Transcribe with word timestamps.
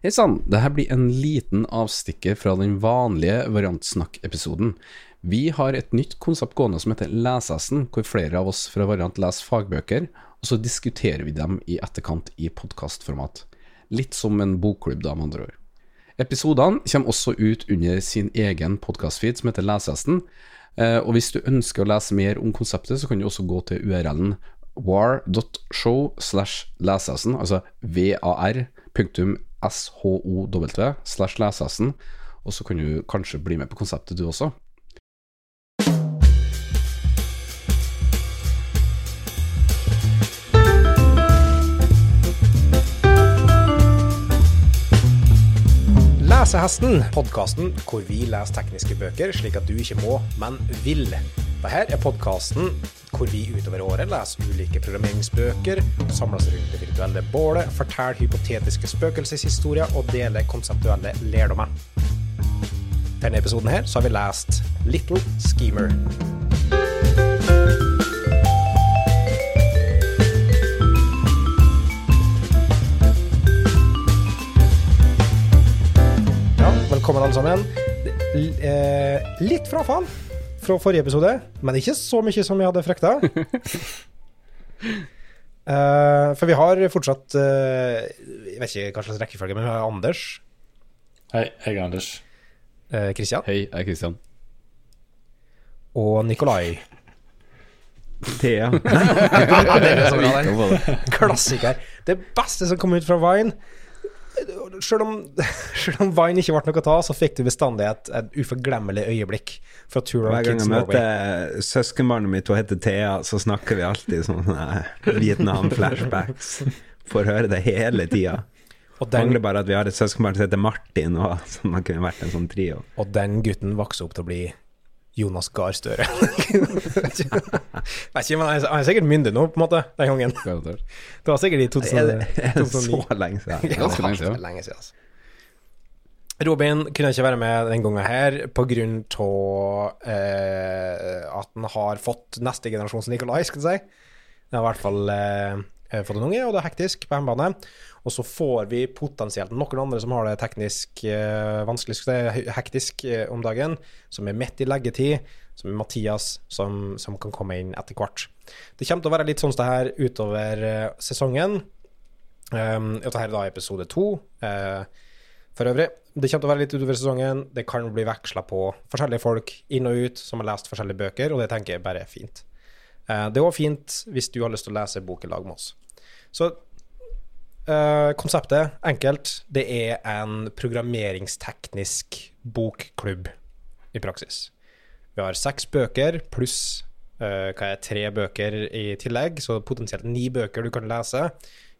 Hei 0.00 0.08
sann, 0.08 0.38
dette 0.48 0.70
blir 0.72 0.88
en 0.88 1.10
liten 1.12 1.66
avstikker 1.68 2.32
fra 2.40 2.54
den 2.56 2.78
vanlige 2.80 3.42
Variantsnakk-episoden. 3.52 4.70
Vi 5.20 5.50
har 5.52 5.76
et 5.76 5.92
nytt 5.92 6.14
konsept 6.24 6.54
gående 6.56 6.78
som 6.80 6.94
heter 6.94 7.10
Lesehesten, 7.12 7.82
hvor 7.92 8.06
flere 8.08 8.40
av 8.40 8.48
oss 8.48 8.62
fra 8.72 8.86
Variant 8.88 9.20
leser 9.20 9.44
fagbøker, 9.44 10.06
og 10.40 10.48
så 10.48 10.56
diskuterer 10.56 11.26
vi 11.26 11.34
dem 11.36 11.58
i 11.68 11.76
etterkant 11.84 12.30
i 12.40 12.48
podkastformat. 12.48 13.42
Litt 13.92 14.16
som 14.16 14.40
en 14.40 14.54
bokklubb, 14.62 15.02
da, 15.04 15.12
med 15.12 15.26
andre 15.26 15.50
ord. 15.50 15.58
Episodene 16.24 16.80
kommer 16.86 17.12
også 17.12 17.36
ut 17.36 17.68
under 17.68 18.00
sin 18.00 18.32
egen 18.32 18.80
podkastfeed 18.80 19.36
som 19.36 19.52
heter 19.52 19.68
Lesehesten. 19.68 20.24
Eh, 20.80 20.96
og 21.04 21.12
hvis 21.12 21.28
du 21.36 21.42
ønsker 21.44 21.84
å 21.84 21.90
lese 21.92 22.16
mer 22.16 22.40
om 22.40 22.56
konseptet, 22.56 23.04
så 23.04 23.12
kan 23.12 23.20
du 23.20 23.28
også 23.28 23.44
gå 23.44 23.60
til 23.68 23.84
URL-en 23.84 24.32
war.show 24.80 26.16
altså 26.16 27.60
var.show 27.84 29.38
slash 31.04 31.38
lesehesten, 31.40 31.94
og 32.44 32.52
så 32.52 32.64
kan 32.64 32.76
du 32.76 33.02
kanskje 33.08 33.42
bli 33.42 33.56
med 33.56 33.68
på 33.68 33.76
konseptet 33.76 34.18
du 34.18 34.26
også. 34.26 34.50
Lesehesten, 46.30 47.02
podkasten 47.12 47.74
hvor 47.84 48.00
vi 48.08 48.24
leser 48.24 48.56
tekniske 48.62 48.96
bøker 48.96 49.36
slik 49.36 49.60
at 49.60 49.68
du 49.68 49.76
ikke 49.76 50.00
må, 50.00 50.20
men 50.40 50.56
vil. 50.86 51.04
Dette 51.60 51.92
er 51.92 52.00
podkasten 52.00 52.70
hvor 53.12 53.28
vi 53.28 53.42
utover 53.52 53.82
året 53.84 54.08
leser 54.08 54.46
ulike 54.48 54.80
programmeringsbøker, 54.80 55.82
samles 56.08 56.46
rundt 56.48 56.70
det 56.72 56.78
virtuelle 56.80 57.22
bålet, 57.32 57.68
forteller 57.76 58.16
hypotetiske 58.22 58.88
spøkelseshistorier 58.88 59.92
og 59.92 60.08
deler 60.08 60.46
konseptuelle 60.48 61.12
lærdommer. 61.20 61.68
Denne 63.20 63.42
episoden 63.42 63.68
her 63.68 63.84
så 63.84 64.00
har 64.00 64.08
vi 64.08 64.14
lest 64.14 64.62
Little 64.88 65.20
Schemer. 65.36 65.92
Velkommen 76.88 77.22
alle 77.22 77.36
sammen. 77.36 77.68
Eh, 78.32 79.30
litt 79.44 79.68
frafall 79.68 80.08
fra 80.60 80.76
forrige 80.80 81.04
episode, 81.04 81.32
men 81.64 81.78
ikke 81.80 81.94
så 81.96 82.20
mye 82.24 82.44
som 82.46 82.58
vi 82.60 82.66
hadde 82.68 82.82
frykta. 82.86 83.12
uh, 85.72 86.30
for 86.38 86.44
vi 86.48 86.56
har 86.56 86.82
fortsatt 86.92 87.36
uh, 87.36 87.98
Jeg 88.48 88.60
vet 88.62 88.76
ikke 88.76 88.94
hva 88.96 89.04
slags 89.08 89.20
rekkefølge, 89.24 89.56
men 89.58 89.66
vi 89.66 89.72
har 89.72 89.86
Anders, 89.88 90.22
Hei, 91.30 91.46
jeg 91.66 91.76
er 91.76 91.84
Anders. 91.84 92.08
Kristian. 93.14 93.44
Uh, 93.44 93.46
Hei, 93.46 93.58
jeg 93.66 93.80
er 93.80 93.84
Kristian. 93.86 94.16
og 95.94 96.24
Nikolai. 96.26 96.78
Thea. 98.40 98.70
Ja, 98.70 99.78
det 99.80 99.90
er 99.94 100.08
så 100.10 100.16
bra, 100.18 100.42
den. 100.42 100.98
Klassiker. 101.14 101.78
Det 102.06 102.18
beste 102.36 102.66
som 102.68 102.78
kom 102.80 102.92
ut 102.96 103.06
fra 103.06 103.16
Vine. 103.22 103.54
Selv 104.80 105.04
om, 105.04 105.14
selv 105.84 106.04
om 106.04 106.12
Vine 106.16 106.42
ikke 106.42 106.54
ble 106.56 106.62
noe 106.70 106.82
å 106.82 106.84
ta, 106.86 106.96
så 107.04 107.16
fikk 107.16 107.38
du 107.38 107.44
bestandig 107.48 107.88
et, 107.88 108.12
et 108.16 108.38
uforglemmelig 108.42 109.06
øyeblikk 109.12 109.56
fra 109.90 110.02
Tour 110.06 110.28
of 110.28 110.36
Hver 110.36 110.46
gang 110.48 110.62
jeg 110.62 110.70
møter 110.72 111.66
søskenbarnet 111.66 112.32
mitt, 112.32 112.48
hun 112.48 112.60
heter 112.60 112.80
Thea, 112.80 113.18
så 113.26 113.40
snakker 113.42 113.80
vi 113.80 113.86
alltid 113.86 114.24
sånn 114.28 114.48
Vietnam-flashbacks. 115.20 116.54
Får 117.10 117.28
høre 117.28 117.50
det 117.50 117.62
hele 117.66 118.06
tida. 118.10 118.40
Mangler 119.00 119.40
bare 119.40 119.62
at 119.62 119.68
vi 119.68 119.74
har 119.74 119.88
et 119.88 119.96
søskenbarn 119.96 120.36
som 120.36 120.44
heter 120.44 120.60
Martin, 120.60 121.16
og 121.16 121.38
sånn 121.48 121.72
man 121.72 121.84
kunne 121.86 122.04
vært 122.04 122.24
en 122.26 122.34
sånn 122.34 122.50
trio. 122.52 122.82
og 123.00 123.14
den 123.14 123.40
gutten 123.46 123.78
vokste 123.78 124.04
opp 124.04 124.16
til 124.16 124.26
å 124.26 124.28
bli 124.28 124.42
Jonas 125.20 125.48
Gahr 125.54 125.74
Støre. 125.76 126.06
Han 128.14 128.42
er, 128.46 128.64
er 128.66 128.86
sikkert 128.86 129.06
myndig 129.08 129.32
nå, 129.36 129.46
på 129.52 129.60
en 129.60 129.64
måte, 129.64 129.82
den 130.00 130.10
gangen. 130.12 130.34
Det 131.24 131.28
var 131.28 131.40
sikkert 131.42 131.66
i 131.66 131.68
2009 131.72 132.00
Er 132.00 132.08
det, 132.10 132.28
er 132.40 132.56
det 132.56 132.66
2009. 132.66 133.04
så 133.06 133.18
lenge 133.20 133.44
siden? 133.44 133.60
Ganske 133.84 134.04
lenge 134.06 134.20
siden. 134.22 134.40
lenge 134.44 134.64
siden, 134.66 134.80
altså. 134.80 134.96
Robin 136.40 136.86
kunne 136.96 137.10
ikke 137.12 137.24
være 137.26 137.36
med 137.36 137.66
denne 137.68 137.84
gangen 137.84 138.06
her 138.06 138.36
av 138.48 138.70
eh, 140.08 141.26
at 141.28 141.50
han 141.52 141.66
har 141.74 142.00
fått 142.00 142.38
neste 142.40 142.72
generasjons 142.72 143.10
Nikolai, 143.12 143.42
skal 143.44 143.60
vi 143.60 143.66
si. 143.66 143.74
Det 144.48 144.56
er 144.56 144.62
i 144.62 144.64
hvert 144.64 144.80
fall 144.80 145.12
eh, 145.12 145.60
fått 146.06 146.16
den 146.16 146.26
unge, 146.28 146.42
og 146.46 146.54
det 146.54 146.60
er 146.60 146.68
hektisk 146.68 147.06
på 147.08 147.16
hjemmebane. 147.18 147.52
Og 148.06 148.14
så 148.14 148.24
får 148.24 148.70
vi 148.70 148.84
potensielt 148.96 149.52
noen 149.52 149.82
andre 149.82 150.00
som 150.00 150.14
har 150.16 150.28
det 150.28 150.38
teknisk 150.40 151.04
eh, 151.08 151.60
vanskelig, 151.68 151.98
hektisk 152.56 153.04
eh, 153.08 153.26
om 153.32 153.42
dagen, 153.44 153.76
som 154.12 154.30
er 154.30 154.38
midt 154.38 154.62
i 154.62 154.68
leggetid, 154.68 155.26
som 155.58 155.72
er 155.72 155.76
Mathias, 155.82 156.30
som, 156.48 156.96
som 157.00 157.18
kan 157.20 157.34
komme 157.34 157.58
inn 157.60 157.74
etter 157.76 157.98
hvert. 157.98 158.28
Det 158.78 158.88
kommer 158.88 159.04
til 159.04 159.12
å 159.12 159.16
være 159.18 159.28
litt 159.28 159.42
sånn 159.42 159.54
det 159.58 159.68
her 159.68 159.92
utover 160.00 160.66
eh, 160.70 160.88
sesongen. 161.02 161.60
Um, 162.50 162.96
dette 162.98 163.20
er 163.20 163.30
da 163.30 163.44
episode 163.46 163.86
to. 163.90 164.12
eh, 164.42 164.82
for 165.54 165.68
øvrig, 165.70 165.90
det 166.14 166.30
kommer 166.30 166.42
til 166.42 166.48
å 166.48 166.50
være 166.54 166.62
litt 166.64 166.74
utover 166.74 166.96
sesongen. 166.96 167.44
Det 167.54 167.66
kan 167.68 167.86
bli 167.94 168.06
veksla 168.08 168.42
på 168.48 168.70
forskjellige 168.90 169.22
folk 169.22 169.52
inn 169.76 169.90
og 169.90 170.06
ut 170.06 170.22
som 170.22 170.40
har 170.40 170.54
lest 170.54 170.70
forskjellige 170.70 171.02
bøker, 171.04 171.34
og 171.34 171.42
det 171.42 171.50
tenker 171.52 171.76
jeg 171.76 171.84
bare 171.84 172.06
er 172.06 172.10
fint. 172.10 172.42
Eh, 173.10 173.26
det 173.32 173.40
er 173.40 173.46
òg 173.46 173.56
fint 173.56 174.00
hvis 174.12 174.30
du 174.32 174.42
har 174.44 174.52
lyst 174.52 174.68
til 174.68 174.74
å 174.74 174.80
lese 174.80 175.02
bok 175.04 175.26
i 175.26 175.30
lag 175.30 175.46
med 175.46 175.56
oss. 175.56 175.72
Så 176.30 176.50
eh, 177.66 178.12
konseptet, 178.20 178.76
enkelt, 178.86 179.40
det 179.50 179.66
er 179.66 179.98
en 180.06 180.50
programmeringsteknisk 180.56 182.20
bokklubb 182.42 183.30
i 183.96 184.02
praksis. 184.02 184.48
Vi 185.16 185.24
har 185.24 185.38
seks 185.38 185.66
bøker 185.70 186.20
pluss 186.32 186.84
eh, 187.20 187.50
hva 187.56 187.72
er 187.72 187.82
tre 187.82 188.06
bøker 188.14 188.56
i 188.68 188.86
tillegg, 189.00 189.42
så 189.42 189.58
potensielt 189.66 190.06
ni 190.06 190.28
bøker 190.32 190.64
du 190.64 190.70
kan 190.74 190.88
lese 190.90 191.26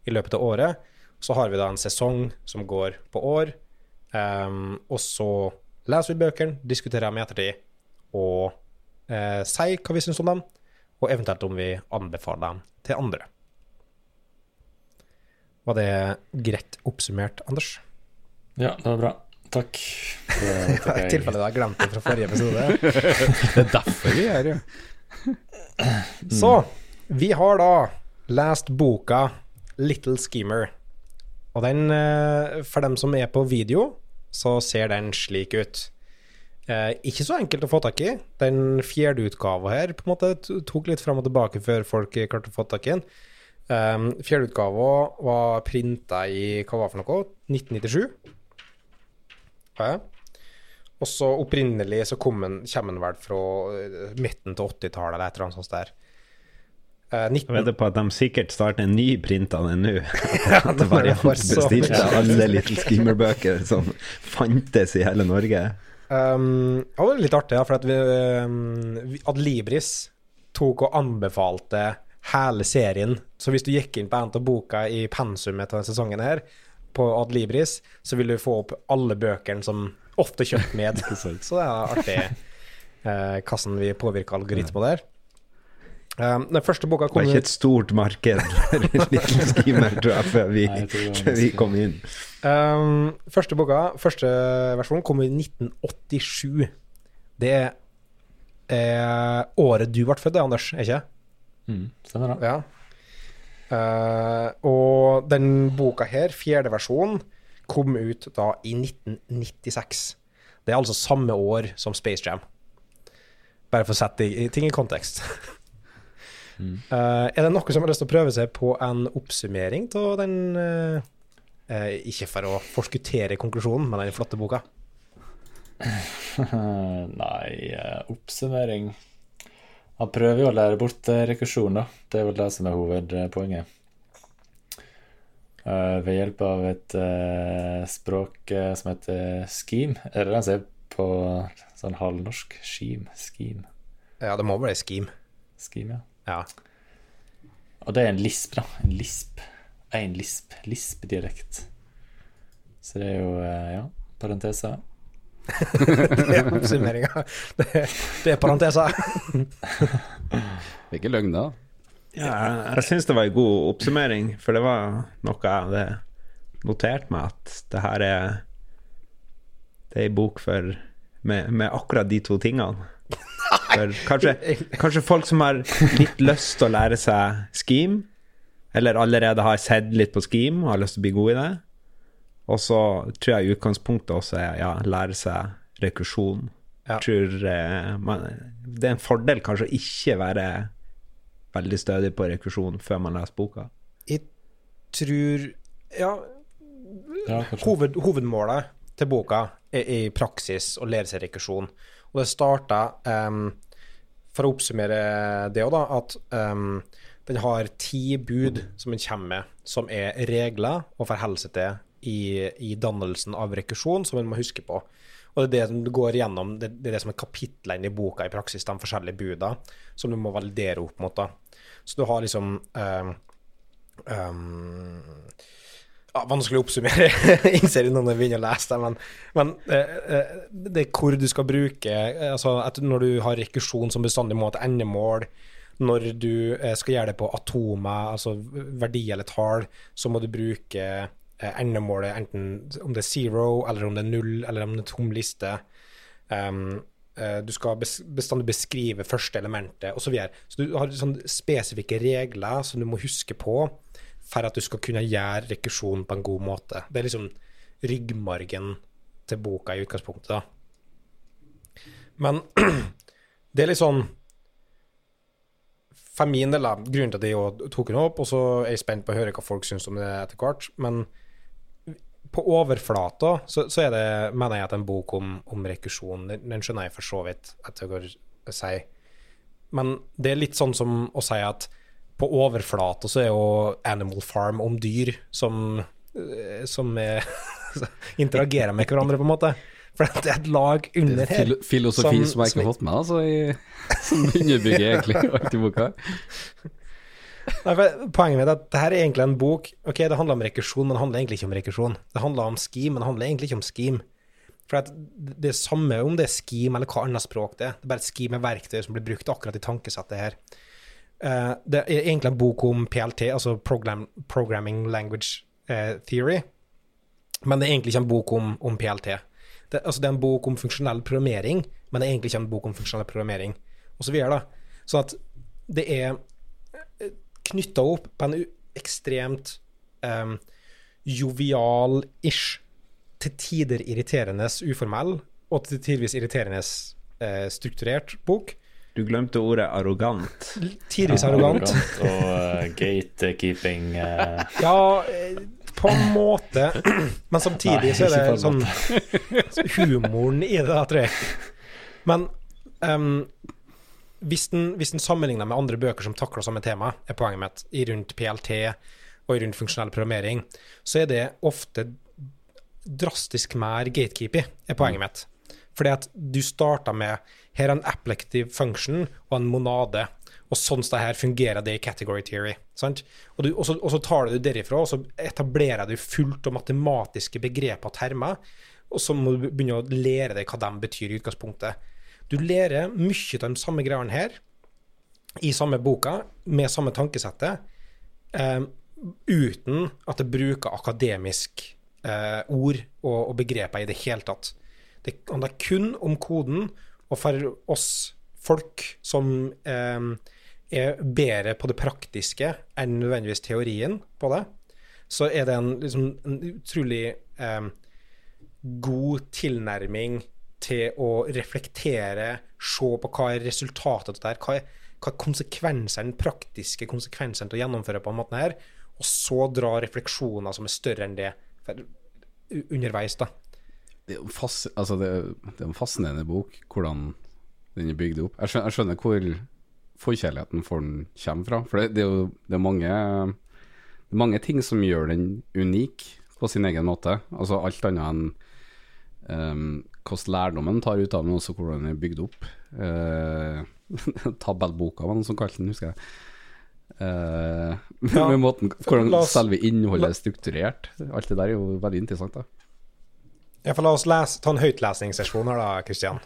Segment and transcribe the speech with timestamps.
[0.09, 0.87] i løpet av året.
[1.21, 3.51] Så har vi da en sesong som går på år,
[4.17, 5.29] um, og så
[5.91, 7.59] leser vi bøkene, diskuterer dem i ettertid,
[8.17, 8.55] og
[9.13, 10.41] eh, sier hva vi syns om dem,
[11.01, 13.27] og eventuelt om vi anbefaler dem til andre.
[15.69, 15.91] Var det
[16.47, 17.79] greit oppsummert, Anders?
[18.61, 19.13] Ja, det var bra.
[19.51, 19.79] Takk.
[20.31, 20.55] Det
[21.01, 22.67] I tilfelle du har glemt det fra forrige episode.
[23.55, 24.59] Det er derfor vi er her, ja.
[26.41, 26.53] Så
[27.11, 27.73] vi har da
[28.31, 29.25] lest boka
[29.81, 30.71] Little Schemer.
[31.57, 33.97] Og den, eh, for dem som er på video,
[34.31, 35.89] så ser den slik ut.
[36.69, 38.13] Eh, ikke så enkelt å få tak i.
[38.43, 40.35] Den fjerde utgava her på en måte
[40.69, 43.05] tok litt fram og tilbake før folk klarte å få tak i den.
[43.71, 44.87] Um, fjerde utgava
[45.23, 47.27] var printa i hva var det for noe?
[47.55, 48.33] 1997?
[49.79, 49.93] Ja.
[51.01, 53.41] Og så opprinnelig så kom den, kommer den vel fra
[53.79, 55.93] eh, midten til 80-tallet eller et eller annet sånt der.
[57.11, 57.39] Eh, 19...
[57.47, 59.95] Jeg vedder på at de sikkert starter en ny print av den nå.
[60.61, 63.89] At det så- bestilte alle Little Skimmer-bøker som
[64.35, 65.63] fantes i hele Norge.
[66.11, 67.95] Um, det var litt artig, ja, for at vi,
[68.43, 70.11] um, vi- Adlibris
[70.57, 71.85] tok og anbefalte
[72.33, 73.15] hele serien.
[73.39, 76.43] Så hvis du gikk inn på en av boka i pensumet til denne sesongen her,
[76.93, 80.99] på Adlibris, så vil du få opp alle bøkene som ofte kjøpt med.
[81.23, 82.19] så det er artig
[83.07, 85.05] uh, hvordan vi påvirker algoritmer der.
[86.21, 89.21] Um, den første boka Det kom var ikke et stort marked for
[89.55, 91.95] Skimmer, tror jeg, før vi, Nei, jeg tror det var før vi kom inn.
[92.45, 94.33] Um, første boka, første
[94.81, 96.67] versjon, kom i 1987.
[97.41, 97.71] Det er
[98.69, 101.01] eh, året du ble født, det, Anders, er ikke?
[101.73, 102.51] Mm, stemmer det.
[102.51, 102.59] Ja.
[103.71, 107.21] Uh, og den boka her, fjerde versjon,
[107.71, 110.03] kom ut da i 1996.
[110.67, 112.45] Det er altså samme år som Space Jam.
[113.71, 115.23] Bare for å sette ting i kontekst.
[116.61, 116.77] Mm.
[116.91, 120.19] Uh, er det noe som har lyst til å prøve seg på en oppsummering av
[120.21, 121.01] den uh,
[121.73, 124.61] uh, Ikke for å forskuttere konklusjonen, men den flotte boka?
[127.23, 127.53] Nei,
[128.13, 128.91] oppsummering
[130.03, 131.87] Han prøver jo å lære bort rekursjon, da.
[132.13, 133.77] Det er vel det som er hovedpoenget.
[135.65, 136.97] ved hjelp av et
[137.93, 139.97] språk som heter scheme.
[140.13, 141.09] Er det den som er på
[141.81, 142.61] sånn halvnorsk?
[142.65, 143.13] Scheme?
[143.17, 143.69] Scheme?
[144.21, 145.13] Ja, det må være scheme.
[145.61, 146.10] Scheme, ja.
[146.31, 146.45] Ja.
[147.87, 148.67] Og det er en lisp, da.
[148.85, 149.41] En lisp.
[149.97, 150.55] Én lisp.
[150.69, 151.65] Lisp-dialekt.
[152.81, 153.83] Så det er jo, eh, ja,
[154.21, 154.79] parenteser.
[155.51, 157.25] det er oppsummeringa.
[157.59, 157.67] Det,
[158.25, 158.95] det, er parenteser.
[159.33, 161.49] det er ikke løgn, da.
[162.17, 162.31] Ja,
[162.75, 164.97] jeg syns det var en god oppsummering, for det var
[165.27, 165.85] noe jeg hadde
[166.67, 168.25] notert meg, at det her er
[169.91, 170.73] Det er ei bok for
[171.27, 172.87] med, med akkurat de to tingene.
[173.51, 174.35] For kanskje,
[174.79, 175.63] kanskje, folk som har
[175.99, 178.05] litt lyst til å lære seg scheme,
[178.77, 181.39] eller allerede har sett litt på scheme og har lyst til å bli god i
[181.41, 181.51] det.
[182.51, 182.81] Og så
[183.19, 186.49] tror jeg utgangspunktet også er ja, lære seg rekursjon.
[186.89, 186.99] Ja.
[187.03, 188.27] Tror, eh, man,
[188.67, 190.47] det er en fordel kanskje å ikke være
[191.55, 193.69] veldig stødig på rekursjon før man leser boka.
[194.11, 194.27] Jeg
[194.95, 195.51] tror
[195.99, 196.13] Ja,
[197.29, 199.41] ja hoved, hovedmålet til boka
[199.75, 201.71] er i praksis å lære seg rekursjon.
[202.11, 203.51] Og det starta um,
[204.35, 205.01] For å oppsummere
[205.55, 206.81] det òg, da, at um,
[207.31, 211.79] den har ti bud som den kommer med, som er regler å forholde seg til
[212.01, 214.81] i, i, dannelsen av rekursjon, som en må huske på.
[215.35, 217.95] Og det er det som går gjennom, det, det er det som er kapitlene i
[217.95, 219.53] boka i praksis, de forskjellige buda,
[219.95, 221.15] som du må validere opp mot.
[221.15, 221.29] da.
[221.85, 223.13] Så du har liksom um,
[224.07, 224.97] um,
[226.15, 227.09] ja, Vanskelig å oppsummere,
[227.53, 228.99] innser jeg når jeg begynner å lese det, men,
[229.39, 233.93] men eh, eh, det er hvor du skal bruke eh, altså Når du har rekursjon
[233.95, 235.27] som bestandig må til endemål,
[235.81, 238.35] når du eh, skal gjøre det på atomer, altså
[238.83, 240.91] verdi eller tall, så må du bruke
[241.41, 242.49] endemålet enten
[242.85, 245.55] om det er zero, eller om det er null, eller om det er tom liste.
[246.29, 246.83] Um,
[247.17, 250.19] du skal bestandig beskrive første elementet, osv.
[250.21, 253.65] Så, så du har sånn spesifikke regler som du må huske på
[254.31, 256.85] for at du skal kunne gjøre rekursjon på en god måte.
[256.89, 257.29] Det er liksom
[257.91, 258.75] ryggmargen
[259.31, 260.31] til boka i utgangspunktet.
[260.31, 260.41] da.
[262.21, 262.43] Men
[263.55, 264.03] det er litt sånn
[266.21, 269.07] For min del, grunnen til at jeg tok den opp, og så er jeg spent
[269.07, 271.07] på å høre hva folk syns om det etter hvert, men
[272.31, 274.03] på overflata så, så, er det,
[274.39, 277.81] mener jeg at en bok om, om rekursjon Den skjønner jeg for så vidt at
[277.81, 278.07] jeg går
[278.55, 278.75] si.
[279.75, 281.67] Men det er litt sånn som å si at
[282.21, 283.45] på overflata så er jo
[283.89, 285.81] Animal Farm om dyr som,
[286.15, 287.27] eh, som er,
[288.25, 289.55] interagerer med hverandre, på en måte.
[289.99, 291.41] For det er et lag under her.
[291.45, 293.41] Fil filosofi som, som jeg ikke har fått med, altså, i,
[294.09, 295.89] som underbygger egentlig alt i boka.
[297.65, 297.75] Nei,
[298.15, 300.95] poenget mitt er at dette er egentlig en bok Ok, det handler om rekursjon, men
[300.95, 301.97] det handler egentlig ikke om rekursjon.
[302.15, 304.05] Det handler om scheme, men det handler egentlig ikke om scheme.
[304.71, 307.79] For det er samme om det er scheme eller hva annet språk det er.
[307.81, 310.37] Det er bare et scheme med verktøy som blir brukt akkurat i tankesettet her.
[311.25, 316.41] Uh, det er egentlig en bok om PLT, altså Program, Programming Language uh, Theory.
[317.45, 319.17] Men det er egentlig ikke en bok om, om PLT.
[319.73, 322.51] Det, altså det, er en bok om funksjonell programmering, men det er egentlig ikke en
[322.51, 323.55] bok om funksjonell programmering.
[323.99, 324.81] Og så videre, da.
[324.89, 325.15] Sånn at
[325.71, 326.17] det er
[326.99, 327.13] eh,
[327.51, 328.41] knytta opp på en
[328.79, 329.59] ekstremt
[330.07, 330.39] um,
[331.07, 332.61] jovial-ish,
[333.21, 335.19] til tider irriterende uformell,
[335.53, 338.55] og til tidvis irriterende uh, strukturert bok.
[339.01, 340.59] Du glemte ordet arrogant.
[340.89, 341.63] Tidvis arrogant.
[341.63, 343.95] arrogant og uh, gatekeeping.
[343.97, 344.43] Uh.
[344.61, 345.05] Ja,
[345.75, 346.67] på en måte.
[347.33, 348.61] Men samtidig Nei, så er det sånn
[349.79, 351.15] humoren i det, tror jeg.
[352.13, 352.27] Men
[352.85, 353.09] um,
[354.21, 357.65] hvis den, hvis den, sammenligner med andre bøker som takler samme tema, er poenget mitt,
[357.73, 358.53] i rundt PLT
[359.31, 360.45] og i rundt funksjonell programmering,
[360.85, 361.89] så er det ofte
[362.85, 365.27] drastisk mer gatekeeping, er poenget mitt.
[365.79, 367.21] Fordi at du starta med
[367.59, 370.07] her er en applective function og en monade.
[370.51, 372.57] Og sånn det her fungerer det i category theory.
[372.79, 373.05] Sant?
[373.37, 376.49] Og, du, og, så, og, så, tar du det derifra, og så etablerer du fullt
[376.51, 378.39] og matematiske begreper og termer.
[378.91, 381.91] Og så må du begynne å lære deg hva de betyr i utgangspunktet.
[382.31, 384.39] Du lærer mye av de samme greiene her
[385.47, 387.61] i samme boka, med samme tankesettet,
[388.35, 388.63] eh,
[389.31, 391.63] uten at det bruker akademisk
[392.03, 394.53] eh, ord og, og begreper i det hele tatt.
[395.11, 396.71] Det handler kun om koden,
[397.11, 397.89] og for oss
[398.41, 400.07] folk som eh,
[400.71, 404.45] er bedre på det praktiske enn nødvendigvis teorien på det,
[405.11, 407.71] så er det en, liksom, en utrolig eh,
[408.85, 410.21] god tilnærming
[410.61, 412.29] til å reflektere,
[412.61, 414.67] se på hva er resultatet av det hva er,
[415.01, 418.57] hva er konsekvensene, praktiske konsekvensene til å gjennomføre på denne måten her,
[419.01, 421.33] og så dra refleksjoner som er større enn det
[422.69, 423.31] underveis, da.
[424.11, 425.11] Det er fas, altså det,
[425.55, 427.13] det er en fascinerende bok, hvordan
[427.79, 428.39] den er bygd opp.
[428.41, 429.27] Jeg skjønner, jeg skjønner hvor
[430.01, 431.61] forkjærligheten for den kommer fra.
[431.71, 435.27] For det, det er jo det er mange, det er mange ting som gjør den
[435.55, 436.07] unik
[436.41, 437.21] på sin egen måte.
[437.31, 438.25] Altså alt annet enn
[439.31, 439.69] um,
[440.09, 442.49] hvordan lærdommen tar ut av den, også hvordan den er bygd opp.
[442.75, 443.63] Uh,
[444.43, 446.11] tabellboka var noen som kalte den, husker jeg.
[447.01, 447.77] Eh,
[448.17, 448.27] Ja.
[448.29, 450.89] med måten, hvordan selve innholdet er strukturert.
[451.13, 452.35] Alt det der er jo veldig interessant.
[452.35, 452.60] da
[453.63, 456.21] Ja, for la oss lese, ta en høytlesningssesjon her, da, Kristian.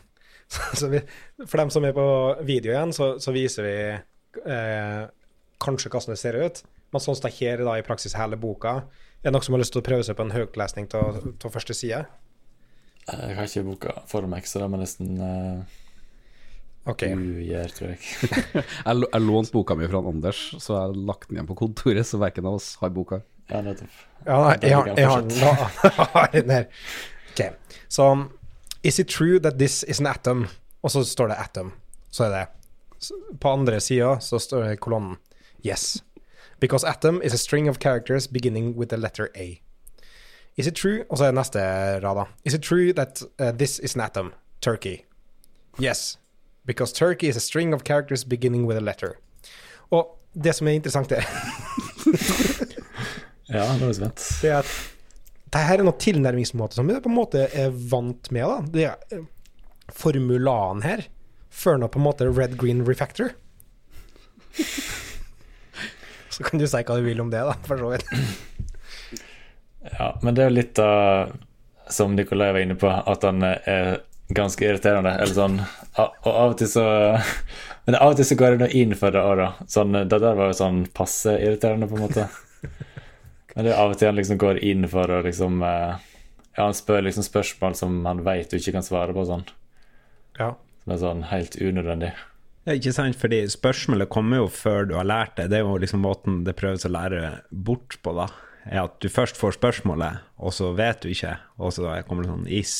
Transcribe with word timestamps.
For 1.48 1.58
dem 1.58 1.70
som 1.72 1.86
er 1.86 1.94
på 1.96 2.06
video 2.46 2.74
igjen, 2.74 2.92
så, 2.94 3.14
så 3.18 3.32
viser 3.34 3.66
vi 3.66 3.76
eh, 3.90 5.00
kanskje 5.64 5.90
hvordan 5.90 6.14
det 6.14 6.20
ser 6.20 6.38
ut. 6.38 6.60
Men 6.94 7.02
sånn 7.02 7.16
som 7.18 7.26
det 7.26 7.34
her 7.40 7.58
er 7.58 7.66
da 7.66 7.78
i 7.80 7.86
praksis 7.86 8.14
hele 8.18 8.38
boka. 8.38 8.76
Er 9.24 9.30
det 9.30 9.34
noen 9.34 9.46
som 9.46 9.56
har 9.56 9.64
lyst 9.64 9.74
til 9.74 9.82
å 9.82 9.86
prøve 9.86 10.04
seg 10.06 10.18
på 10.18 10.26
en 10.26 10.34
høytlesning 10.34 10.90
av 10.94 11.48
første 11.48 11.74
side? 11.74 12.04
Jeg 13.04 13.36
har 13.36 13.48
ikke 13.48 13.64
boka 13.66 13.96
for 14.08 14.28
meg, 14.30 14.46
så 14.48 14.62
det 14.62 14.68
må 14.72 14.78
nesten 14.80 15.16
eh... 15.18 15.80
OK. 16.84 17.00
du 17.16 17.40
gjøre, 17.40 17.70
tror 17.72 17.94
jeg. 17.94 18.00
Jeg, 18.60 18.96
jeg 19.00 19.22
lånte 19.24 19.54
boka 19.54 19.72
mi 19.80 19.86
fra 19.88 20.02
Anders, 20.04 20.40
så 20.60 20.74
jeg 20.74 20.80
har 20.82 20.98
lagt 21.08 21.30
den 21.30 21.38
igjen 21.38 21.48
på 21.48 21.56
kontoret, 21.56 22.04
så 22.04 22.20
verken 22.20 22.44
av 22.50 22.58
oss 22.58 22.74
har 22.82 22.92
boka. 22.92 23.22
Ja, 23.48 23.62
nettopp. 23.64 24.02
Ja, 24.26 24.36
jeg 24.60 24.68
jeg. 24.68 24.84
Jeg 25.00 25.08
har 25.08 26.28
den 26.34 26.52
her. 26.52 26.68
OK. 27.34 27.50
Så 27.88 28.28
Is 28.82 28.98
it 28.98 29.08
true 29.08 29.38
that 29.40 29.58
this 29.58 29.82
is 29.88 30.00
an 30.00 30.06
atom? 30.06 30.46
Og 30.82 30.90
så 30.90 31.04
står 31.04 31.26
det 31.28 31.36
atom. 31.38 31.72
Så 32.10 32.24
er 32.24 32.28
det 32.30 32.46
På 33.40 33.48
andre 33.52 33.80
sida 33.80 34.18
så 34.20 34.38
står 34.38 34.62
det 34.68 34.80
kolonnen 34.80 35.16
Yes. 35.66 36.02
Because 36.60 36.84
atom 36.88 37.22
is 37.22 37.32
a 37.34 37.38
string 37.38 37.68
of 37.68 37.78
characters 37.78 38.26
beginning 38.28 38.76
with 38.76 38.88
the 38.88 38.96
letter 38.96 39.28
A. 39.36 39.60
Is 40.56 40.66
it 40.66 40.74
true? 40.76 41.04
Og 41.10 41.18
så 41.18 41.24
er 41.24 41.28
det 41.32 41.34
neste 41.34 41.58
rad, 42.04 42.16
da. 42.16 42.24
Is 42.44 42.54
it 42.54 42.62
true 42.62 42.92
that 42.92 43.22
uh, 43.40 43.50
this 43.58 43.78
is 43.78 43.94
an 43.96 44.00
atom? 44.00 44.32
Turkey. 44.60 44.96
Yes. 45.82 46.18
Because 46.66 46.92
Turkey 46.92 47.28
is 47.28 47.36
a 47.36 47.40
string 47.40 47.74
of 47.74 47.80
characters 47.84 48.24
beginning 48.24 48.66
with 48.66 48.76
a 48.76 48.80
letter. 48.80 49.08
Og 49.90 50.06
det 50.44 50.54
som 50.54 50.68
er 50.68 50.72
interessant, 50.72 51.12
er 51.12 51.24
Ja, 53.48 53.66
nå 53.78 53.84
er 53.84 53.90
jeg 53.90 53.94
spent. 53.98 54.22
det 54.42 54.50
er 54.50 54.58
at 54.58 54.93
det 55.54 55.62
her 55.68 55.78
er 55.80 55.87
noen 55.87 56.00
tilnærmingsmåte 56.02 56.78
som 56.78 56.88
vi 56.90 56.96
på 56.99 57.11
en 57.11 57.16
måte 57.16 57.46
er 57.54 57.75
vant 57.90 58.30
med. 58.34 58.42
da. 58.42 58.73
Det 58.75 58.87
er 58.90 59.14
eh, 59.14 59.26
formulaen 59.94 60.82
her, 60.82 61.04
før 61.54 61.78
noe 61.78 61.92
på 61.92 62.00
en 62.00 62.08
måte 62.08 62.28
red 62.30 62.56
green 62.61 62.82
refactor. 62.87 63.34
Så 66.34 66.42
kan 66.42 66.58
du 66.58 66.66
si 66.66 66.80
hva 66.82 66.99
du 66.99 67.04
vil 67.06 67.23
om 67.23 67.30
det, 67.30 67.44
da, 67.46 67.54
for 67.68 67.78
så 67.78 67.92
vidt. 67.92 68.11
Ja, 69.94 70.08
men 70.23 70.34
det 70.34 70.42
er 70.42 70.49
jo 70.49 70.56
litt 70.56 70.78
av 70.80 71.34
Som 71.92 72.14
Nikolai 72.16 72.54
var 72.56 72.62
inne 72.64 72.76
på, 72.80 72.88
at 72.88 73.26
han 73.26 73.44
er 73.44 73.99
ganske 74.32 74.64
irriterende. 74.64 75.12
Eller 75.20 75.34
sånn 75.37 75.58
Og 76.00 76.30
av 76.30 76.54
og 76.54 76.56
til 76.56 76.70
så 76.73 76.84
Men 77.84 77.99
av 77.99 78.14
og 78.14 78.16
til 78.16 78.25
så 78.30 78.38
går 78.40 78.54
jeg 78.54 78.62
nå 78.62 78.68
inn 78.80 78.96
for 78.96 79.12
det 79.12 79.20
òg, 79.20 79.42
da. 79.42 79.50
Sånn, 79.68 79.92
det 79.92 80.16
der 80.16 80.38
var 80.38 80.49
jo 80.49 80.56
sånn 80.56 80.87
passe 80.96 81.37
irriterende, 81.37 81.90
på 81.90 81.99
en 81.99 82.06
måte. 82.06 82.25
Men 83.54 83.66
det 83.66 83.73
er 83.73 83.80
av 83.80 83.94
og 83.94 83.99
til 83.99 84.11
han 84.11 84.18
liksom 84.18 84.38
går 84.42 84.61
inn 84.66 84.87
for 84.90 85.11
å 85.11 85.23
liksom 85.26 85.62
eh, 85.62 85.96
Ja, 86.54 86.66
han 86.66 86.76
spør 86.76 87.06
liksom 87.06 87.26
spørsmål 87.26 87.76
som 87.78 88.00
han 88.06 88.23
vet 88.26 88.50
du 88.50 88.58
ikke 88.58 88.76
kan 88.76 88.87
svare 88.87 89.14
på, 89.14 89.25
sånn. 89.26 89.44
Ja. 90.38 90.54
Som 90.84 90.94
er 90.94 91.02
sånn 91.02 91.26
helt 91.30 91.56
unødvendig. 91.58 92.12
Ja, 92.64 92.76
ikke 92.78 92.94
sant, 92.96 93.18
fordi 93.20 93.42
spørsmålet 93.50 94.08
kommer 94.12 94.42
jo 94.42 94.49
før 94.49 94.87
du 94.88 94.94
har 94.96 95.06
lært 95.08 95.37
det. 95.37 95.50
Det 95.52 95.58
er 95.58 95.66
jo 95.66 95.76
liksom 95.82 96.04
måten 96.04 96.42
det 96.46 96.56
prøves 96.56 96.87
å 96.87 96.92
lære 96.94 97.40
bort 97.50 97.99
på, 98.02 98.14
da. 98.16 98.28
Er 98.64 98.87
at 98.87 98.96
du 99.04 99.11
først 99.12 99.37
får 99.37 99.58
spørsmålet, 99.58 100.23
og 100.40 100.54
så 100.56 100.70
vet 100.76 101.02
du 101.02 101.11
ikke. 101.12 101.34
Og 101.61 101.75
så 101.76 101.90
kommer 102.08 102.25
det 102.25 102.32
sånn 102.32 102.49
is 102.49 102.75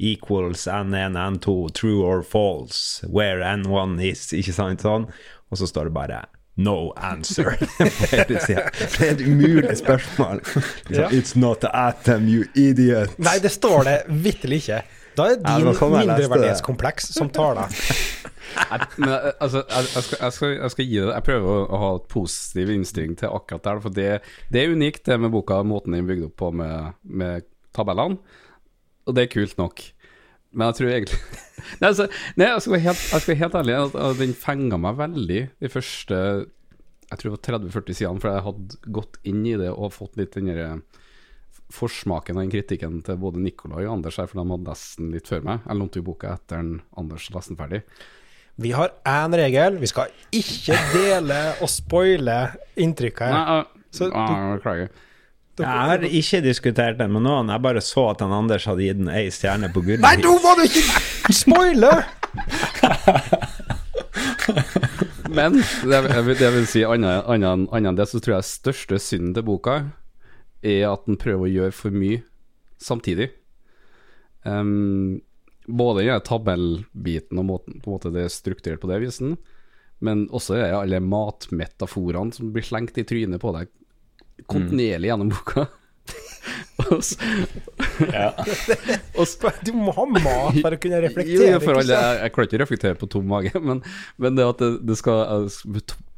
equals 0.00 0.64
n1, 0.70 1.18
n2, 1.20 1.56
true 1.76 2.00
or 2.06 2.22
false, 2.24 3.04
where 3.04 3.44
n1 3.44 3.98
is, 4.08 4.30
ikke 4.32 4.56
sant, 4.56 4.86
sånn. 4.86 5.10
Og 5.52 5.60
så 5.60 5.68
står 5.68 5.90
det 5.90 5.96
bare 5.98 6.22
no 6.56 6.92
answer. 6.96 7.54
det 7.78 8.50
er 8.50 9.10
et 9.14 9.20
umulig 9.26 9.76
spørsmål. 9.78 10.40
Liksom, 10.44 10.62
Ja. 11.00 11.08
It's 11.08 11.36
not 11.38 11.60
the 11.60 11.70
atom, 11.72 12.26
you 12.28 12.44
idiot. 12.54 13.14
Nei, 13.18 13.38
det 13.42 13.52
står 13.54 13.84
det 13.88 13.98
vitterlig 14.08 14.62
ikke. 14.64 14.80
Da 15.18 15.26
er 15.32 15.40
din 15.42 15.66
mindreverdighetskompleks 15.70 17.10
som 17.16 17.30
tar 17.34 17.54
deg. 17.58 17.78
Men 18.98 19.08
jeg- 19.10 19.32
altså, 19.40 19.62
jeg, 19.70 19.86
jeg, 19.94 20.02
skal, 20.02 20.18
jeg, 20.20 20.32
skal, 20.32 20.48
jeg 20.56 20.70
skal 20.70 20.84
gi 20.90 20.98
det 21.00 21.12
Jeg 21.14 21.22
prøver 21.26 21.48
å, 21.54 21.64
å 21.66 21.80
ha 21.84 21.90
et 21.98 22.06
positiv 22.10 22.70
innstilling 22.74 23.16
til 23.18 23.28
akkurat 23.34 23.64
der, 23.66 23.80
for 23.84 23.94
det, 23.94 24.08
det 24.52 24.62
er 24.64 24.74
unikt, 24.74 25.04
det 25.06 25.18
med 25.20 25.30
boka, 25.34 25.62
måten 25.66 25.94
den 25.94 26.02
er 26.04 26.08
bygd 26.12 26.28
opp 26.30 26.36
på 26.40 26.50
med, 26.62 26.94
med 27.04 27.46
tabellene. 27.76 28.18
Og 29.06 29.14
det 29.16 29.26
er 29.26 29.32
kult 29.32 29.56
nok. 29.58 29.82
Men 30.52 30.70
jeg 30.70 30.78
tror 30.80 30.90
egentlig 30.90 31.18
Nei, 31.80 31.88
altså, 31.90 32.06
nei 32.40 32.46
jeg, 32.48 32.62
skal 32.64 32.72
være 32.74 32.84
helt, 32.88 33.02
jeg 33.12 33.22
skal 33.22 33.30
være 33.34 33.40
helt 33.44 33.58
ærlig, 33.60 33.74
at, 33.84 33.98
den 34.18 34.32
fenga 34.34 34.78
meg 34.80 34.96
veldig 34.98 35.40
de 35.62 35.68
første 35.70 36.16
Jeg 36.16 37.20
tror 37.20 37.28
det 37.28 37.34
var 37.36 37.58
30-40 37.60 37.98
sidene, 38.00 38.22
for 38.22 38.30
jeg 38.32 38.46
hadde 38.48 38.80
gått 38.96 39.18
inn 39.30 39.44
i 39.46 39.54
det 39.60 39.68
og 39.70 39.92
fått 39.94 40.18
litt 40.18 40.34
den 40.38 40.48
derre 40.50 40.70
forsmaken 41.70 42.34
av 42.38 42.42
den 42.42 42.50
kritikken 42.50 42.96
til 43.06 43.18
både 43.22 43.38
Nicolai 43.42 43.84
og 43.84 43.92
Anders 43.96 44.16
her, 44.18 44.26
for 44.30 44.40
de 44.40 44.46
hadde 44.50 44.66
lest 44.72 44.96
den 44.98 45.12
litt 45.14 45.28
før 45.30 45.44
meg. 45.46 45.60
Jeg 45.68 45.78
lånte 45.78 46.00
jo 46.00 46.06
boka 46.08 46.32
etter 46.34 46.58
den 46.62 46.72
Anders 46.98 47.28
leste 47.30 47.52
den 47.52 47.60
ferdig. 47.60 47.80
Vi 48.60 48.72
har 48.74 48.90
én 49.06 49.36
regel. 49.38 49.78
Vi 49.80 49.90
skal 49.90 50.10
ikke 50.34 50.78
dele 50.94 51.38
og 51.62 51.70
spoile 51.70 52.40
inntrykket. 52.74 53.22
her. 53.22 53.36
Nei, 53.36 53.60
jeg- 53.60 53.86
Så 53.94 54.08
uh, 54.10 54.58
du-. 54.64 54.88
Jeg 55.60 55.88
har 55.90 56.04
ikke 56.08 56.40
diskutert 56.44 56.98
den 57.00 57.12
med 57.14 57.22
noen, 57.26 57.50
jeg 57.52 57.62
bare 57.64 57.82
så 57.84 58.06
at 58.12 58.20
han 58.24 58.32
Anders 58.34 58.66
hadde 58.68 58.84
gitt 58.86 58.98
den 59.00 59.10
ei 59.12 59.26
stjerne 59.34 59.68
på 59.74 59.82
gulvet 59.84 60.04
Nei, 60.04 60.16
nå 60.22 60.32
var 60.44 60.58
det 60.60 60.68
ikke 60.70 61.36
spoiler! 61.36 62.04
Men 65.30 65.60
det 65.60 65.94
jeg, 65.94 66.24
vil- 66.26 66.36
det 66.38 66.46
jeg 66.46 66.54
vil 66.56 66.66
si 66.70 66.82
annet 66.86 67.30
enn 67.30 67.98
det, 67.98 68.06
så 68.10 68.18
tror 68.22 68.38
jeg 68.38 68.48
største 68.48 68.98
synden 69.02 69.34
til 69.36 69.46
boka 69.46 69.76
er 70.66 70.88
at 70.90 71.06
den 71.08 71.16
prøver 71.20 71.46
å 71.46 71.52
gjøre 71.54 71.72
for 71.76 71.94
mye 71.94 72.20
samtidig. 72.82 73.30
Um, 74.44 75.20
både 75.68 76.02
i 76.04 76.10
den 76.10 76.24
tabellbiten 76.26 77.38
og 77.40 77.46
måten 77.48 77.78
på 77.80 77.90
en 77.90 77.94
måte 77.96 78.12
det 78.14 78.24
er 78.26 78.32
strukturert 78.32 78.82
på 78.82 78.90
det 78.90 78.98
visen, 79.04 79.36
men 80.00 80.26
også 80.32 80.56
alle 80.80 80.98
matmetaforene 81.04 82.32
som 82.34 82.50
blir 82.54 82.64
slengt 82.66 82.98
i 83.00 83.04
trynet 83.06 83.40
på 83.42 83.52
deg 83.56 83.68
kontinuerlig 84.46 85.10
gjennom 85.10 85.32
boka. 85.34 85.66
og 86.90 87.02
så, 87.04 87.16
Ja. 88.10 88.30
og 89.18 89.26
så 89.28 89.50
Du 89.66 89.72
må 89.76 89.92
ha 89.94 90.06
mat 90.08 90.56
for 90.58 90.74
å 90.74 90.78
kunne 90.80 91.00
reflektere. 91.04 91.54
jo, 91.54 91.62
for 91.62 91.80
alle, 91.80 91.96
jeg, 91.96 92.20
jeg 92.24 92.34
klarer 92.34 92.48
ikke 92.48 92.58
å 92.58 92.62
reflektere 92.64 93.00
på 93.00 93.10
tom 93.12 93.26
mage, 93.30 93.52
men, 93.68 93.82
men 94.20 94.38
det 94.38 94.46
at 94.48 94.62
det, 94.62 94.70
det 94.88 94.96
skal 95.00 95.50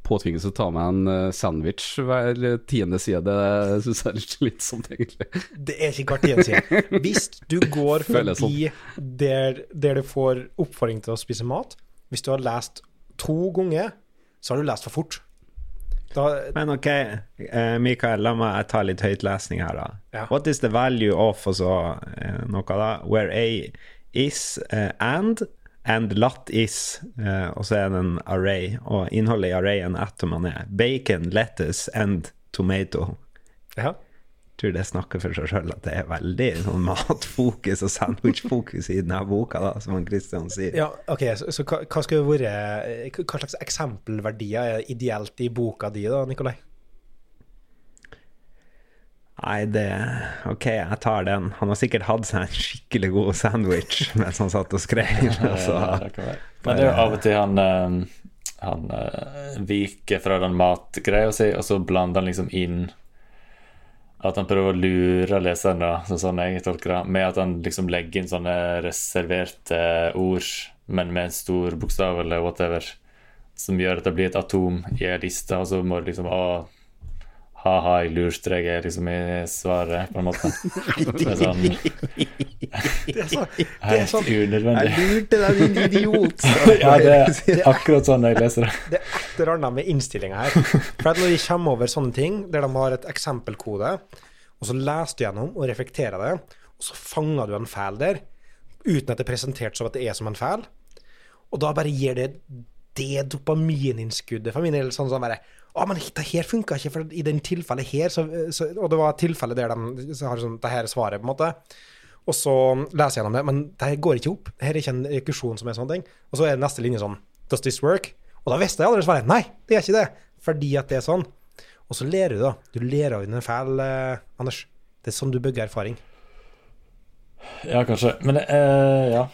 påtvinges 0.07 0.47
å 0.49 0.53
ta 0.55 0.67
meg 0.75 0.89
en 0.91 1.11
eh, 1.11 1.35
sandwich 1.37 1.85
hver 2.03 2.39
tiende 2.71 2.99
side, 3.03 3.23
det 3.27 3.83
syns 3.85 4.03
jeg 4.03 4.11
er 4.11 4.19
litt 4.19 4.37
slitsomt, 4.37 4.91
egentlig. 4.93 5.29
Det 5.55 5.77
er 5.79 6.01
ikke 6.03 6.17
hver 6.17 6.25
tiende 6.27 6.47
side. 6.49 6.83
Hvis 7.05 7.29
du 7.51 7.59
går 7.73 8.07
Føles 8.09 8.43
forbi 8.43 8.67
der, 8.99 9.63
der 9.73 10.01
du 10.01 10.07
får 10.07 10.47
oppfordring 10.63 11.03
til 11.05 11.15
å 11.15 11.21
spise 11.21 11.47
mat, 11.49 11.77
hvis 12.13 12.25
du 12.27 12.33
har 12.35 12.43
lest 12.45 12.83
to 13.21 13.53
ganger, 13.57 13.95
så 14.43 14.53
har 14.53 14.63
du 14.63 14.69
lest 14.69 14.89
for 14.89 14.99
fort. 14.99 15.21
Da, 16.15 16.27
Men 16.55 16.69
ok, 16.69 16.87
eh, 16.87 17.79
Mikael, 17.81 18.23
la 18.23 18.35
meg 18.37 18.69
ta 18.69 18.83
litt 18.85 19.01
høytlesning 19.05 19.63
her, 19.65 19.79
da. 19.79 19.89
Ja. 20.13 20.27
What 20.31 20.47
is 20.51 20.61
the 20.61 20.69
value 20.73 21.15
of 21.17 21.47
og 21.49 21.57
så 21.61 21.73
eh, 22.21 22.43
noe 22.53 22.65
da? 22.69 22.93
Where 23.09 23.33
A 23.33 23.73
is 24.13 24.59
eh, 24.71 24.91
and, 25.01 25.43
and 25.89 26.13
lat 26.19 26.53
is, 26.53 27.01
og 27.57 27.65
så 27.67 27.79
er 27.79 27.91
det 27.95 28.03
en 28.05 28.15
array, 28.31 28.77
og 28.85 29.09
innholdet 29.11 29.51
i 29.51 29.57
arrayen 29.57 29.97
atomene 29.99 30.53
er 30.53 30.69
bacon, 30.69 31.31
lettuce 31.33 31.91
and 31.97 32.31
tomato. 32.53 33.17
ja. 33.77 33.97
Tror 34.61 34.75
det 34.77 34.85
snakker 34.85 35.23
for 35.23 35.35
seg 35.35 35.49
sjøl 35.49 35.71
at 35.73 35.81
det 35.87 35.95
er 35.97 36.11
veldig 36.11 36.49
sånn 36.67 36.83
matfokus 36.85 37.83
og 37.87 37.91
sandwichfokus 37.91 38.91
i 38.93 38.99
denne 39.01 39.23
boka, 39.27 39.63
da, 39.65 39.71
som 39.83 39.97
han 39.97 40.05
Christian 40.07 40.51
sier. 40.53 40.77
ja, 40.77 40.91
ok, 41.11 41.25
så, 41.41 41.49
så 41.55 41.65
hva, 41.67 41.81
hva 41.89 42.21
være 42.29 42.53
Hva 43.17 43.41
slags 43.41 43.57
eksempelverdier 43.65 44.77
er 44.77 44.93
ideelt 44.93 45.41
i 45.43 45.49
boka 45.53 45.91
di, 45.95 46.05
da, 46.11 46.23
Nikolai? 46.29 46.55
Nei, 49.43 49.65
det 49.75 49.89
Ok, 50.47 50.69
jeg 50.71 50.99
tar 51.03 51.27
den. 51.27 51.51
Han 51.59 51.73
har 51.73 51.79
sikkert 51.79 52.07
hatt 52.07 52.29
seg 52.29 52.45
en 52.45 52.57
skikkelig 52.57 53.13
god 53.17 53.39
sandwich 53.39 54.03
mens 54.21 54.41
han 54.43 54.53
satt 54.53 54.75
og 54.77 54.83
skrev. 54.83 55.31
Altså. 55.41 55.75
Ja, 55.75 56.11
det. 56.17 56.35
Men 56.63 56.79
det 56.79 56.85
er 56.85 56.91
jo 56.93 56.99
av 57.03 57.17
og 57.17 57.23
til 57.25 57.35
han 57.35 57.59
eh, 57.59 57.95
Han 58.63 58.85
eh, 58.95 59.57
viker 59.67 60.21
fra 60.23 60.39
den 60.45 60.55
matgreia 60.55 61.33
si, 61.35 61.49
og 61.57 61.65
så 61.67 61.81
blander 61.83 62.23
han 62.23 62.31
liksom 62.31 62.53
inn 62.55 62.85
at 64.23 64.39
han 64.39 64.47
prøver 64.47 64.71
å 64.71 64.79
lure 64.79 65.41
leseren, 65.43 65.83
da, 65.83 66.03
sånn 66.07 66.41
jeg 66.45 66.63
tolker 66.63 66.95
det, 66.95 67.01
med 67.11 67.27
at 67.27 67.41
han 67.43 67.57
liksom 67.65 67.91
legger 67.91 68.23
inn 68.23 68.31
sånne 68.31 68.55
reserverte 68.85 69.81
ord, 70.19 70.47
men 70.87 71.11
med 71.15 71.29
en 71.29 71.35
stor 71.35 71.75
bokstav 71.81 72.21
eller 72.23 72.45
whatever, 72.45 72.87
som 73.59 73.81
gjør 73.81 74.01
at 74.01 74.07
det 74.07 74.15
blir 74.17 74.31
et 74.31 74.39
atom 74.39 74.81
i 74.99 75.09
ei 75.09 75.19
liste, 75.23 75.59
og 75.59 75.67
så 75.71 75.83
må 75.83 76.01
du 76.01 76.11
liksom 76.11 76.31
Å, 76.31 76.45
ha-ha, 77.63 77.93
jeg 78.03 78.11
lurte 78.17 78.51
deg 78.51 78.67
liksom 78.83 79.09
i 79.13 79.19
svaret, 79.51 80.11
på 80.11 80.19
en 80.19 80.27
måte. 80.27 80.49
Det 81.13 81.27
er 81.31 81.37
sånn 81.39 81.61
Det 81.63 83.21
er, 83.23 83.29
så, 83.31 83.45
det 83.55 83.67
er 83.69 84.01
helt 84.01 84.31
unødvendig. 84.33 84.89
Jeg 84.89 85.11
lurte 85.13 85.41
deg, 85.45 85.61
din 85.61 85.79
idiot! 85.87 86.47
Ja, 86.81 86.97
det 86.99 87.15
er 87.21 87.63
akkurat 87.71 88.11
sånn 88.11 88.27
jeg 88.27 88.41
leser 88.41 88.67
det. 88.67 88.73
Det 88.91 88.99
er 88.99 89.07
et 89.21 89.39
eller 89.45 89.55
annet 89.55 89.77
med 89.79 89.93
innstillinga 89.95 90.43
her. 90.43 90.59
For 91.05 91.13
når 91.13 91.35
de 91.37 91.39
kommer 91.45 91.77
over 91.77 91.93
sånne 91.95 92.17
ting, 92.19 92.43
der 92.51 92.67
de 92.67 92.73
har 92.75 92.99
et 92.99 93.09
eksempelkode, 93.15 93.95
og 94.59 94.69
så 94.69 94.77
leser 94.79 95.19
du 95.19 95.25
gjennom 95.27 95.55
og 95.55 95.71
reflekterer 95.71 96.27
det, 96.27 96.35
og 96.79 96.89
så 96.89 96.99
fanger 96.99 97.51
du 97.51 97.57
en 97.61 97.71
feil 97.71 98.03
der, 98.03 98.23
uten 98.83 99.15
at 99.15 99.17
det 99.19 99.23
er 99.23 99.31
presentert 99.31 99.79
som 99.79 99.87
at 99.87 99.95
det 99.95 100.03
er 100.09 100.19
som 100.19 100.27
en 100.31 100.39
feil, 100.39 100.67
og 101.53 101.63
da 101.63 101.71
bare 101.77 101.93
gir 101.93 102.19
det 102.19 102.31
det 102.99 103.23
dopamininnskuddet 103.33 104.53
for 104.53 104.65
min 104.65 104.75
del. 104.77 104.91
Sånn 104.93 105.09
sånn 105.09 105.23
bare 105.23 105.39
Å, 105.73 105.87
men 105.89 105.97
det 105.97 106.27
her 106.29 106.45
funka 106.45 106.77
ikke, 106.77 106.93
for 106.93 107.13
i 107.17 107.25
den 107.25 107.39
tilfellet 107.45 107.89
her 107.95 108.13
så, 108.13 108.27
så, 108.53 108.67
Og 108.77 108.91
det 108.93 108.99
var 109.01 109.15
tilfellet 109.17 109.57
der 109.57 109.73
de 109.73 110.13
så 110.19 110.29
har 110.29 110.43
sånn 110.43 110.59
Det 110.61 110.69
her 110.69 110.85
er 110.85 110.91
svaret, 110.93 111.23
på 111.23 111.25
en 111.25 111.33
måte. 111.33 111.49
Og 112.29 112.37
så 112.37 112.55
leser 112.93 113.19
jeg 113.19 113.23
gjennom 113.23 113.39
det, 113.39 113.45
men 113.49 113.63
det 113.81 113.89
her 113.89 114.03
går 114.05 114.21
ikke 114.21 114.35
opp. 114.35 114.51
Det 114.53 114.69
her 114.69 114.77
er 114.77 114.83
ikke 114.83 114.95
en 114.95 115.07
rekursjon 115.11 115.59
som 115.59 115.71
er 115.71 115.79
sånne 115.79 115.97
ting. 115.97 116.05
Og 116.31 116.39
så 116.39 116.47
er 116.47 116.61
neste 116.61 116.85
linje 116.85 117.01
sånn 117.03 117.17
Does 117.51 117.65
this 117.65 117.81
work? 117.85 118.13
Og 118.45 118.53
da 118.53 118.59
visste 118.61 118.83
jeg 118.83 118.91
allerede 118.91 119.07
svaret. 119.07 119.29
Nei, 119.31 119.43
det 119.67 119.77
gjør 119.77 119.87
ikke 119.87 119.97
det. 119.99 120.29
Fordi 120.43 120.71
at 120.79 120.93
det 120.93 120.99
er 120.99 121.07
sånn. 121.07 121.25
Og 121.89 121.99
så 121.99 122.07
ler 122.09 122.35
du, 122.35 122.41
da. 122.43 122.55
Du 122.75 122.81
ler 122.85 123.17
av 123.17 123.27
en 123.27 123.45
feil, 123.45 123.83
eh, 123.83 124.23
Anders. 124.41 124.65
Det 125.03 125.13
er 125.13 125.17
sånn 125.17 125.33
du 125.35 125.41
bygger 125.43 125.67
erfaring. 125.67 125.99
Ja, 127.67 127.83
kanskje. 127.87 128.15
Men 128.27 128.39
eh, 128.43 129.13
ja. 129.13 129.27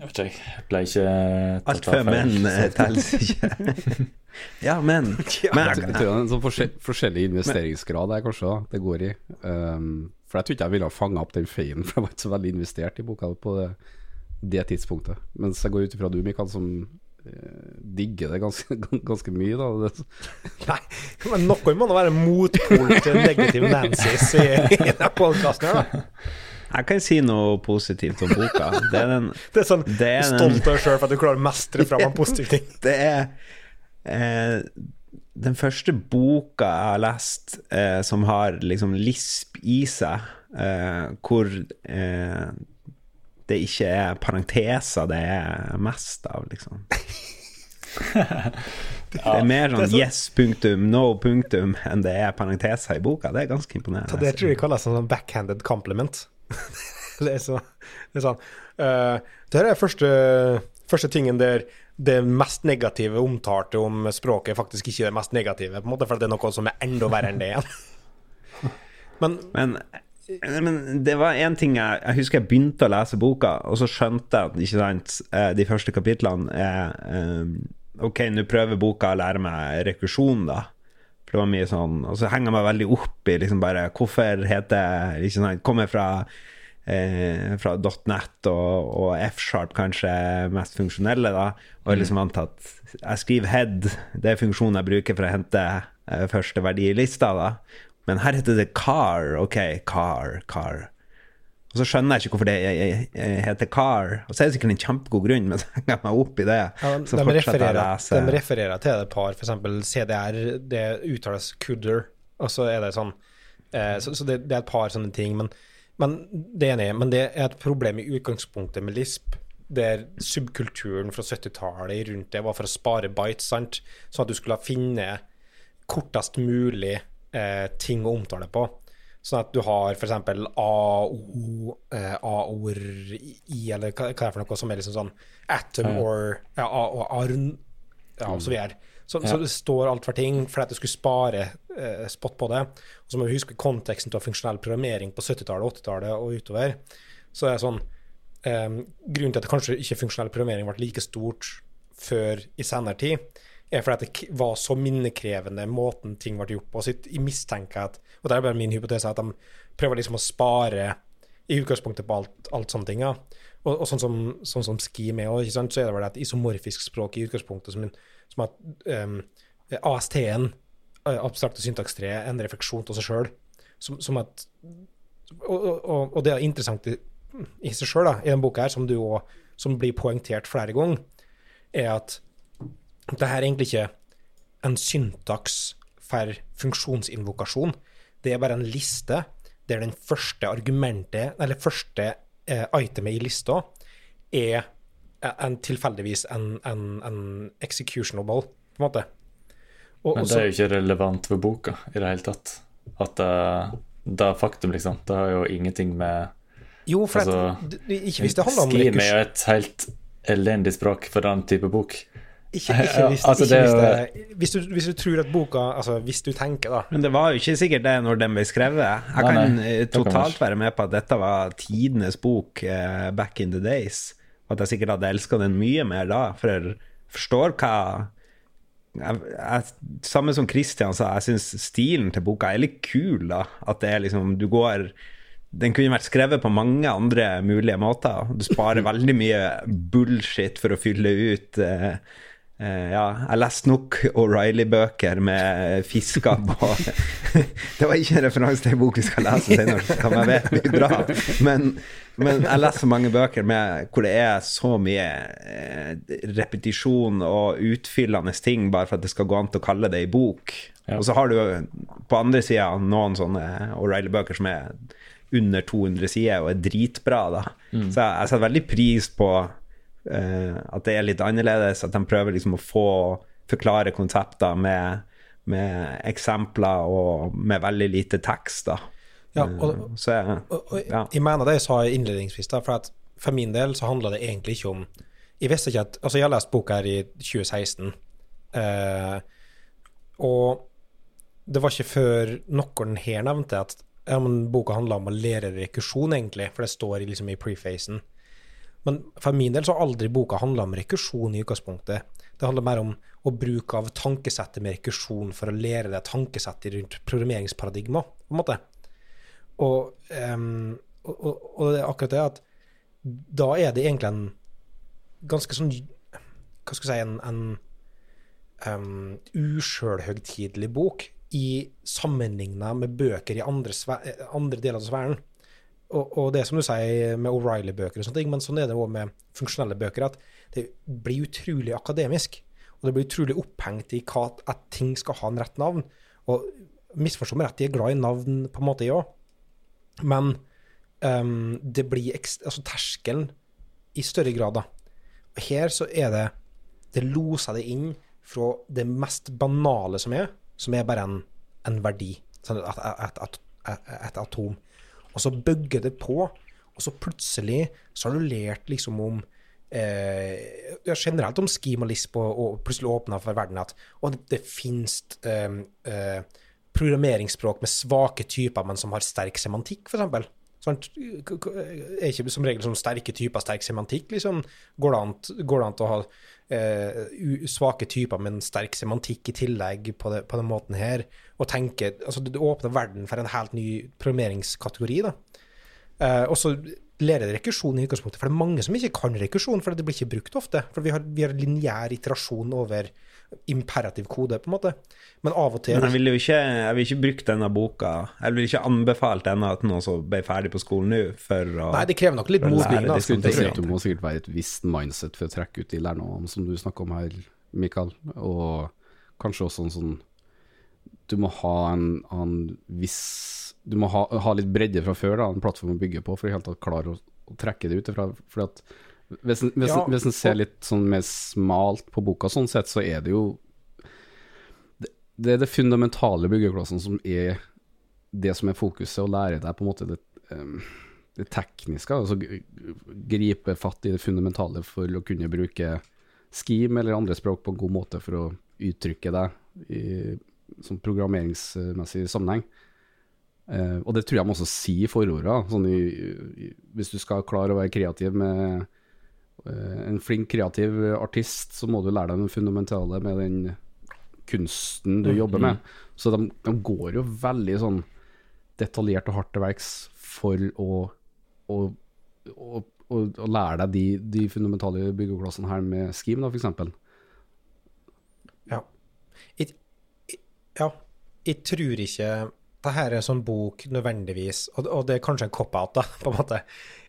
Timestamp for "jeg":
0.00-0.08, 0.48-0.64, 5.20-5.76, 10.40-10.46, 10.68-10.74, 11.98-12.06, 15.66-15.76, 26.70-26.86, 36.68-36.90, 54.52-54.60, 71.76-72.00, 72.04-72.16, 72.38-72.48, 74.44-74.68, 82.50-82.56, 92.96-93.22, 94.80-94.88, 102.18-102.26, 105.92-106.02, 107.20-107.34, 156.96-157.22, 218.82-219.14, 224.64-224.72, 226.50-226.74, 228.98-229.20, 229.36-229.68, 231.20-231.28, 243.24-243.40, 250.18-250.28, 252.44-252.60, 268.02-268.10, 268.10-268.30, 280.12-280.38, 281.12-281.22, 281.54-281.60, 285.40-285.50, 286.18-286.22, 316.92-317.00, 338.86-338.96, 395.86-395.94, 396.40-396.76, 398.16-398.34, 444.20-444.28, 469.40-469.56, 471.24-471.42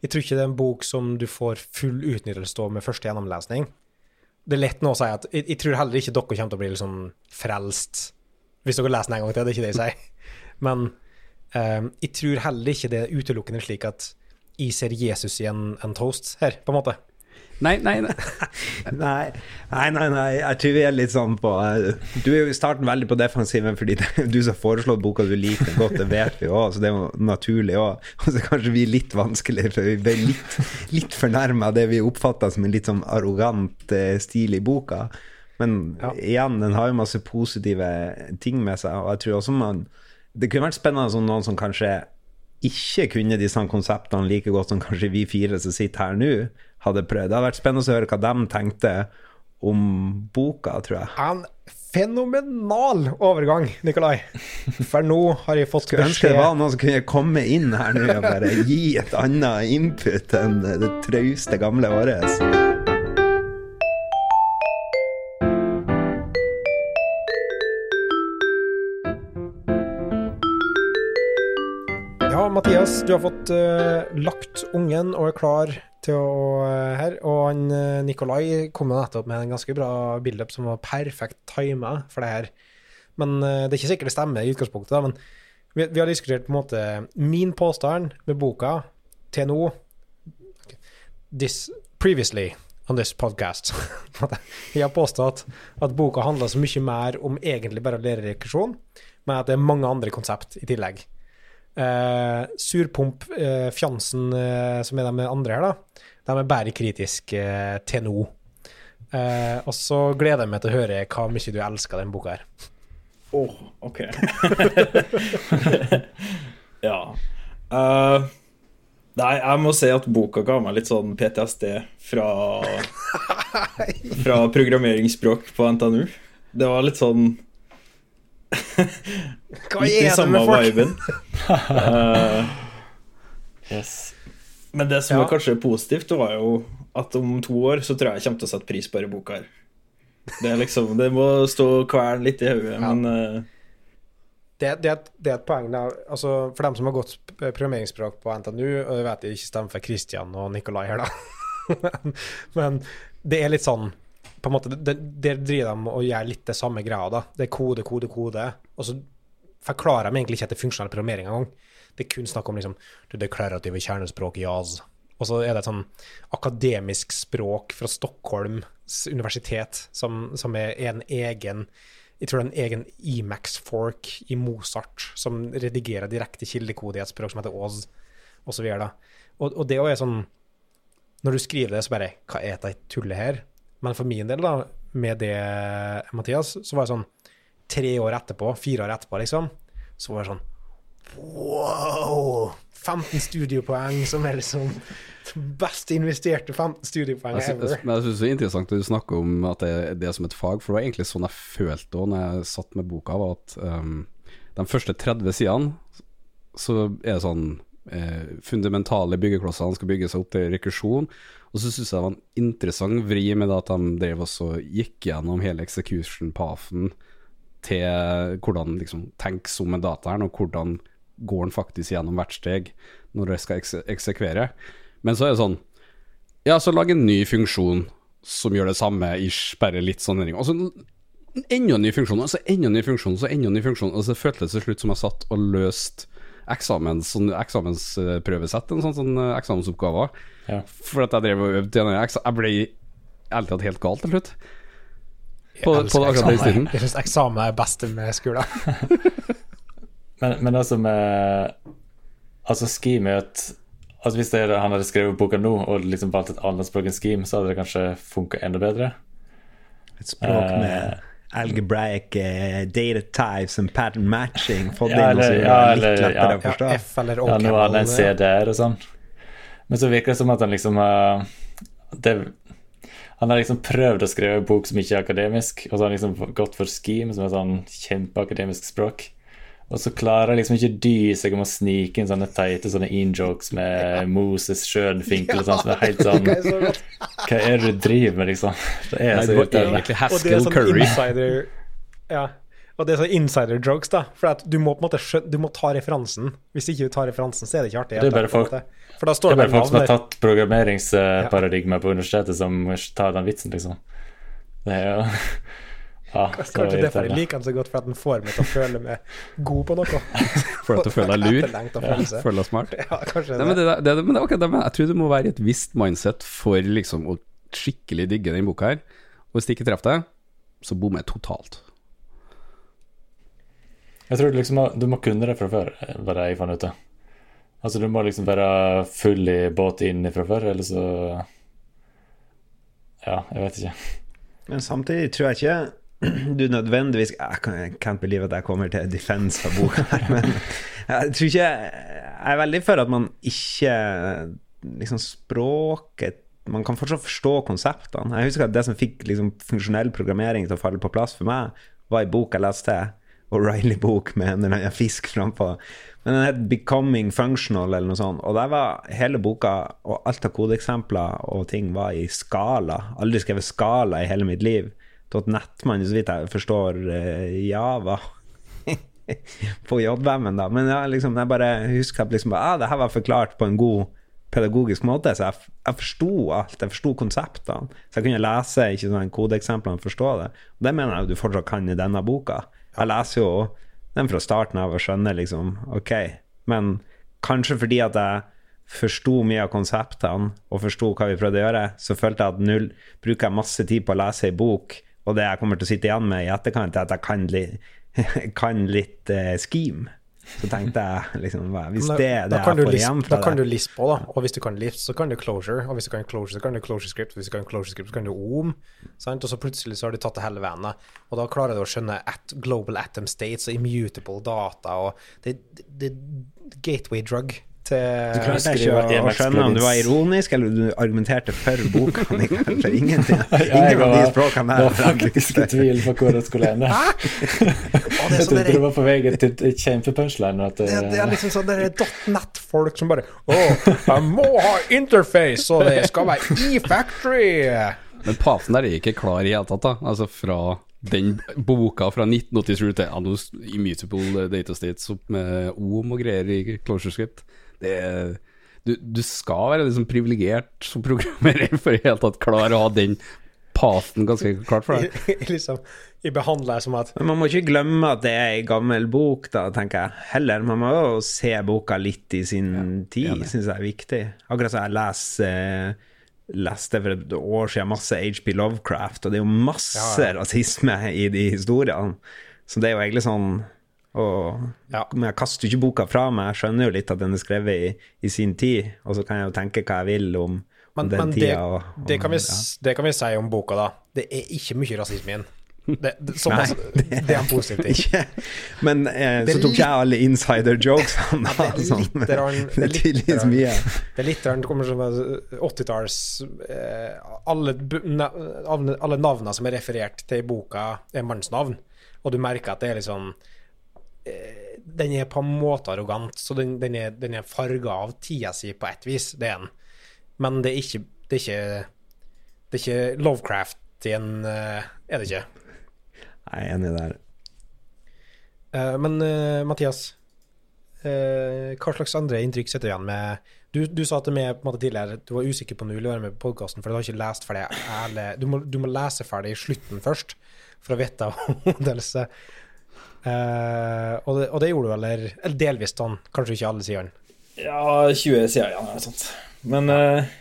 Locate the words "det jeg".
9.66-9.80, 314.28-314.74, 326.20-326.40, 395.18-395.42, 402.30-402.46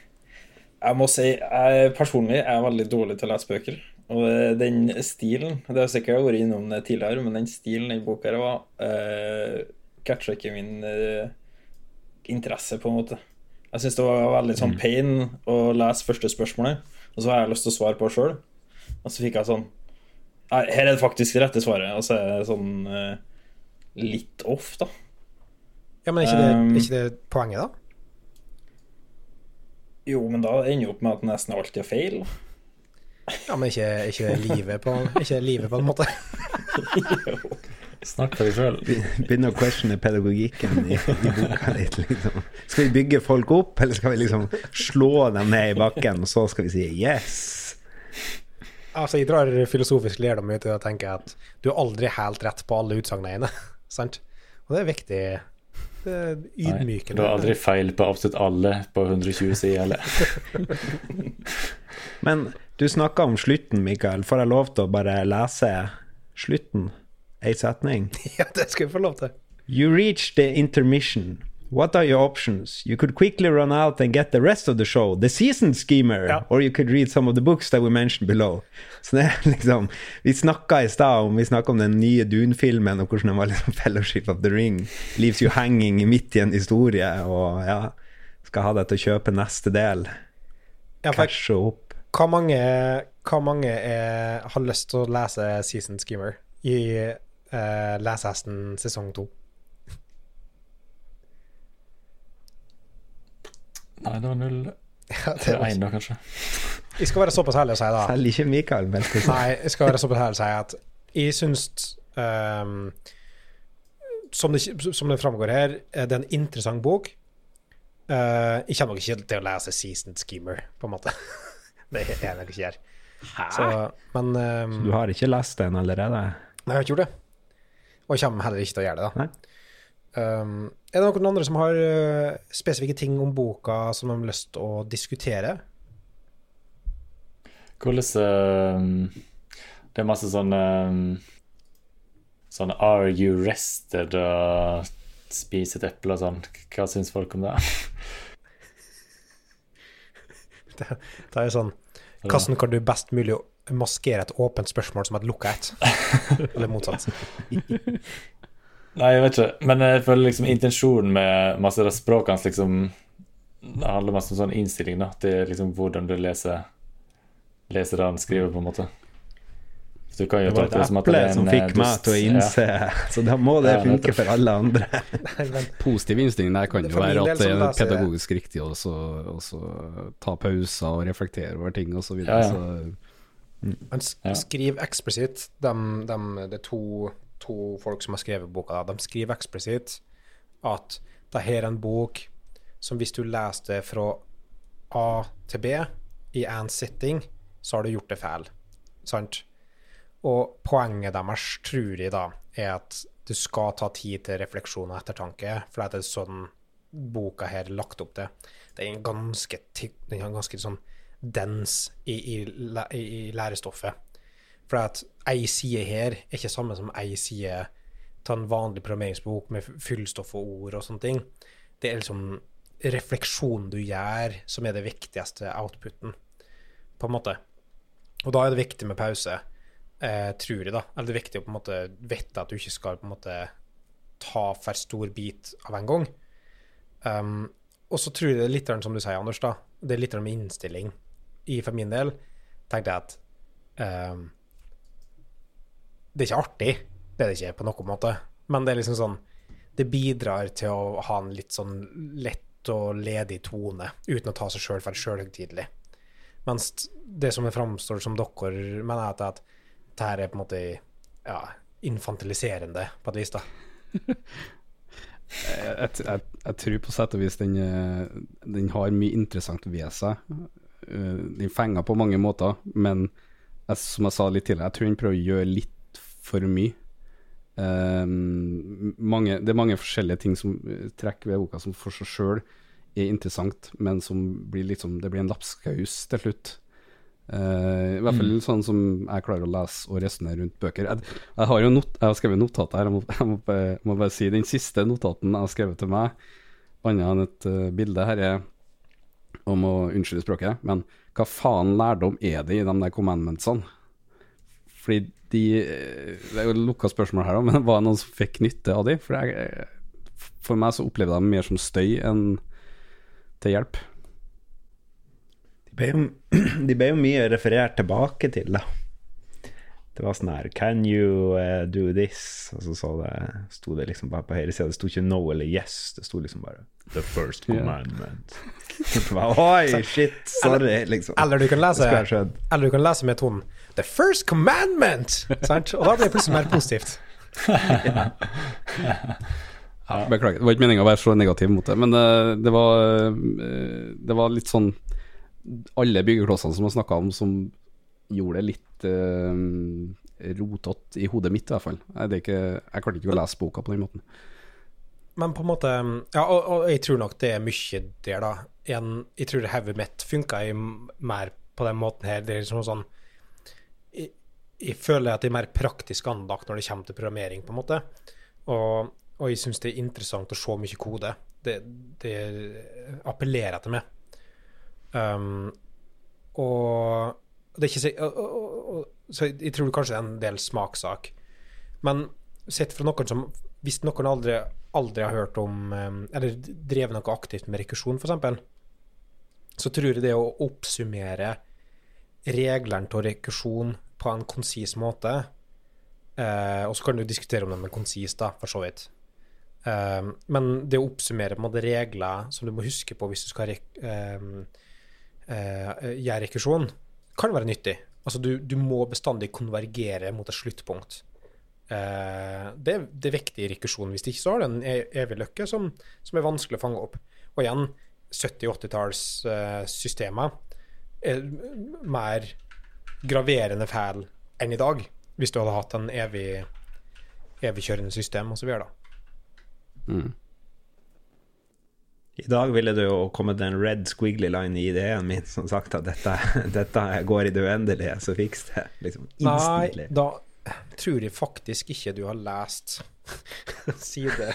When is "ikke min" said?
10.34-10.86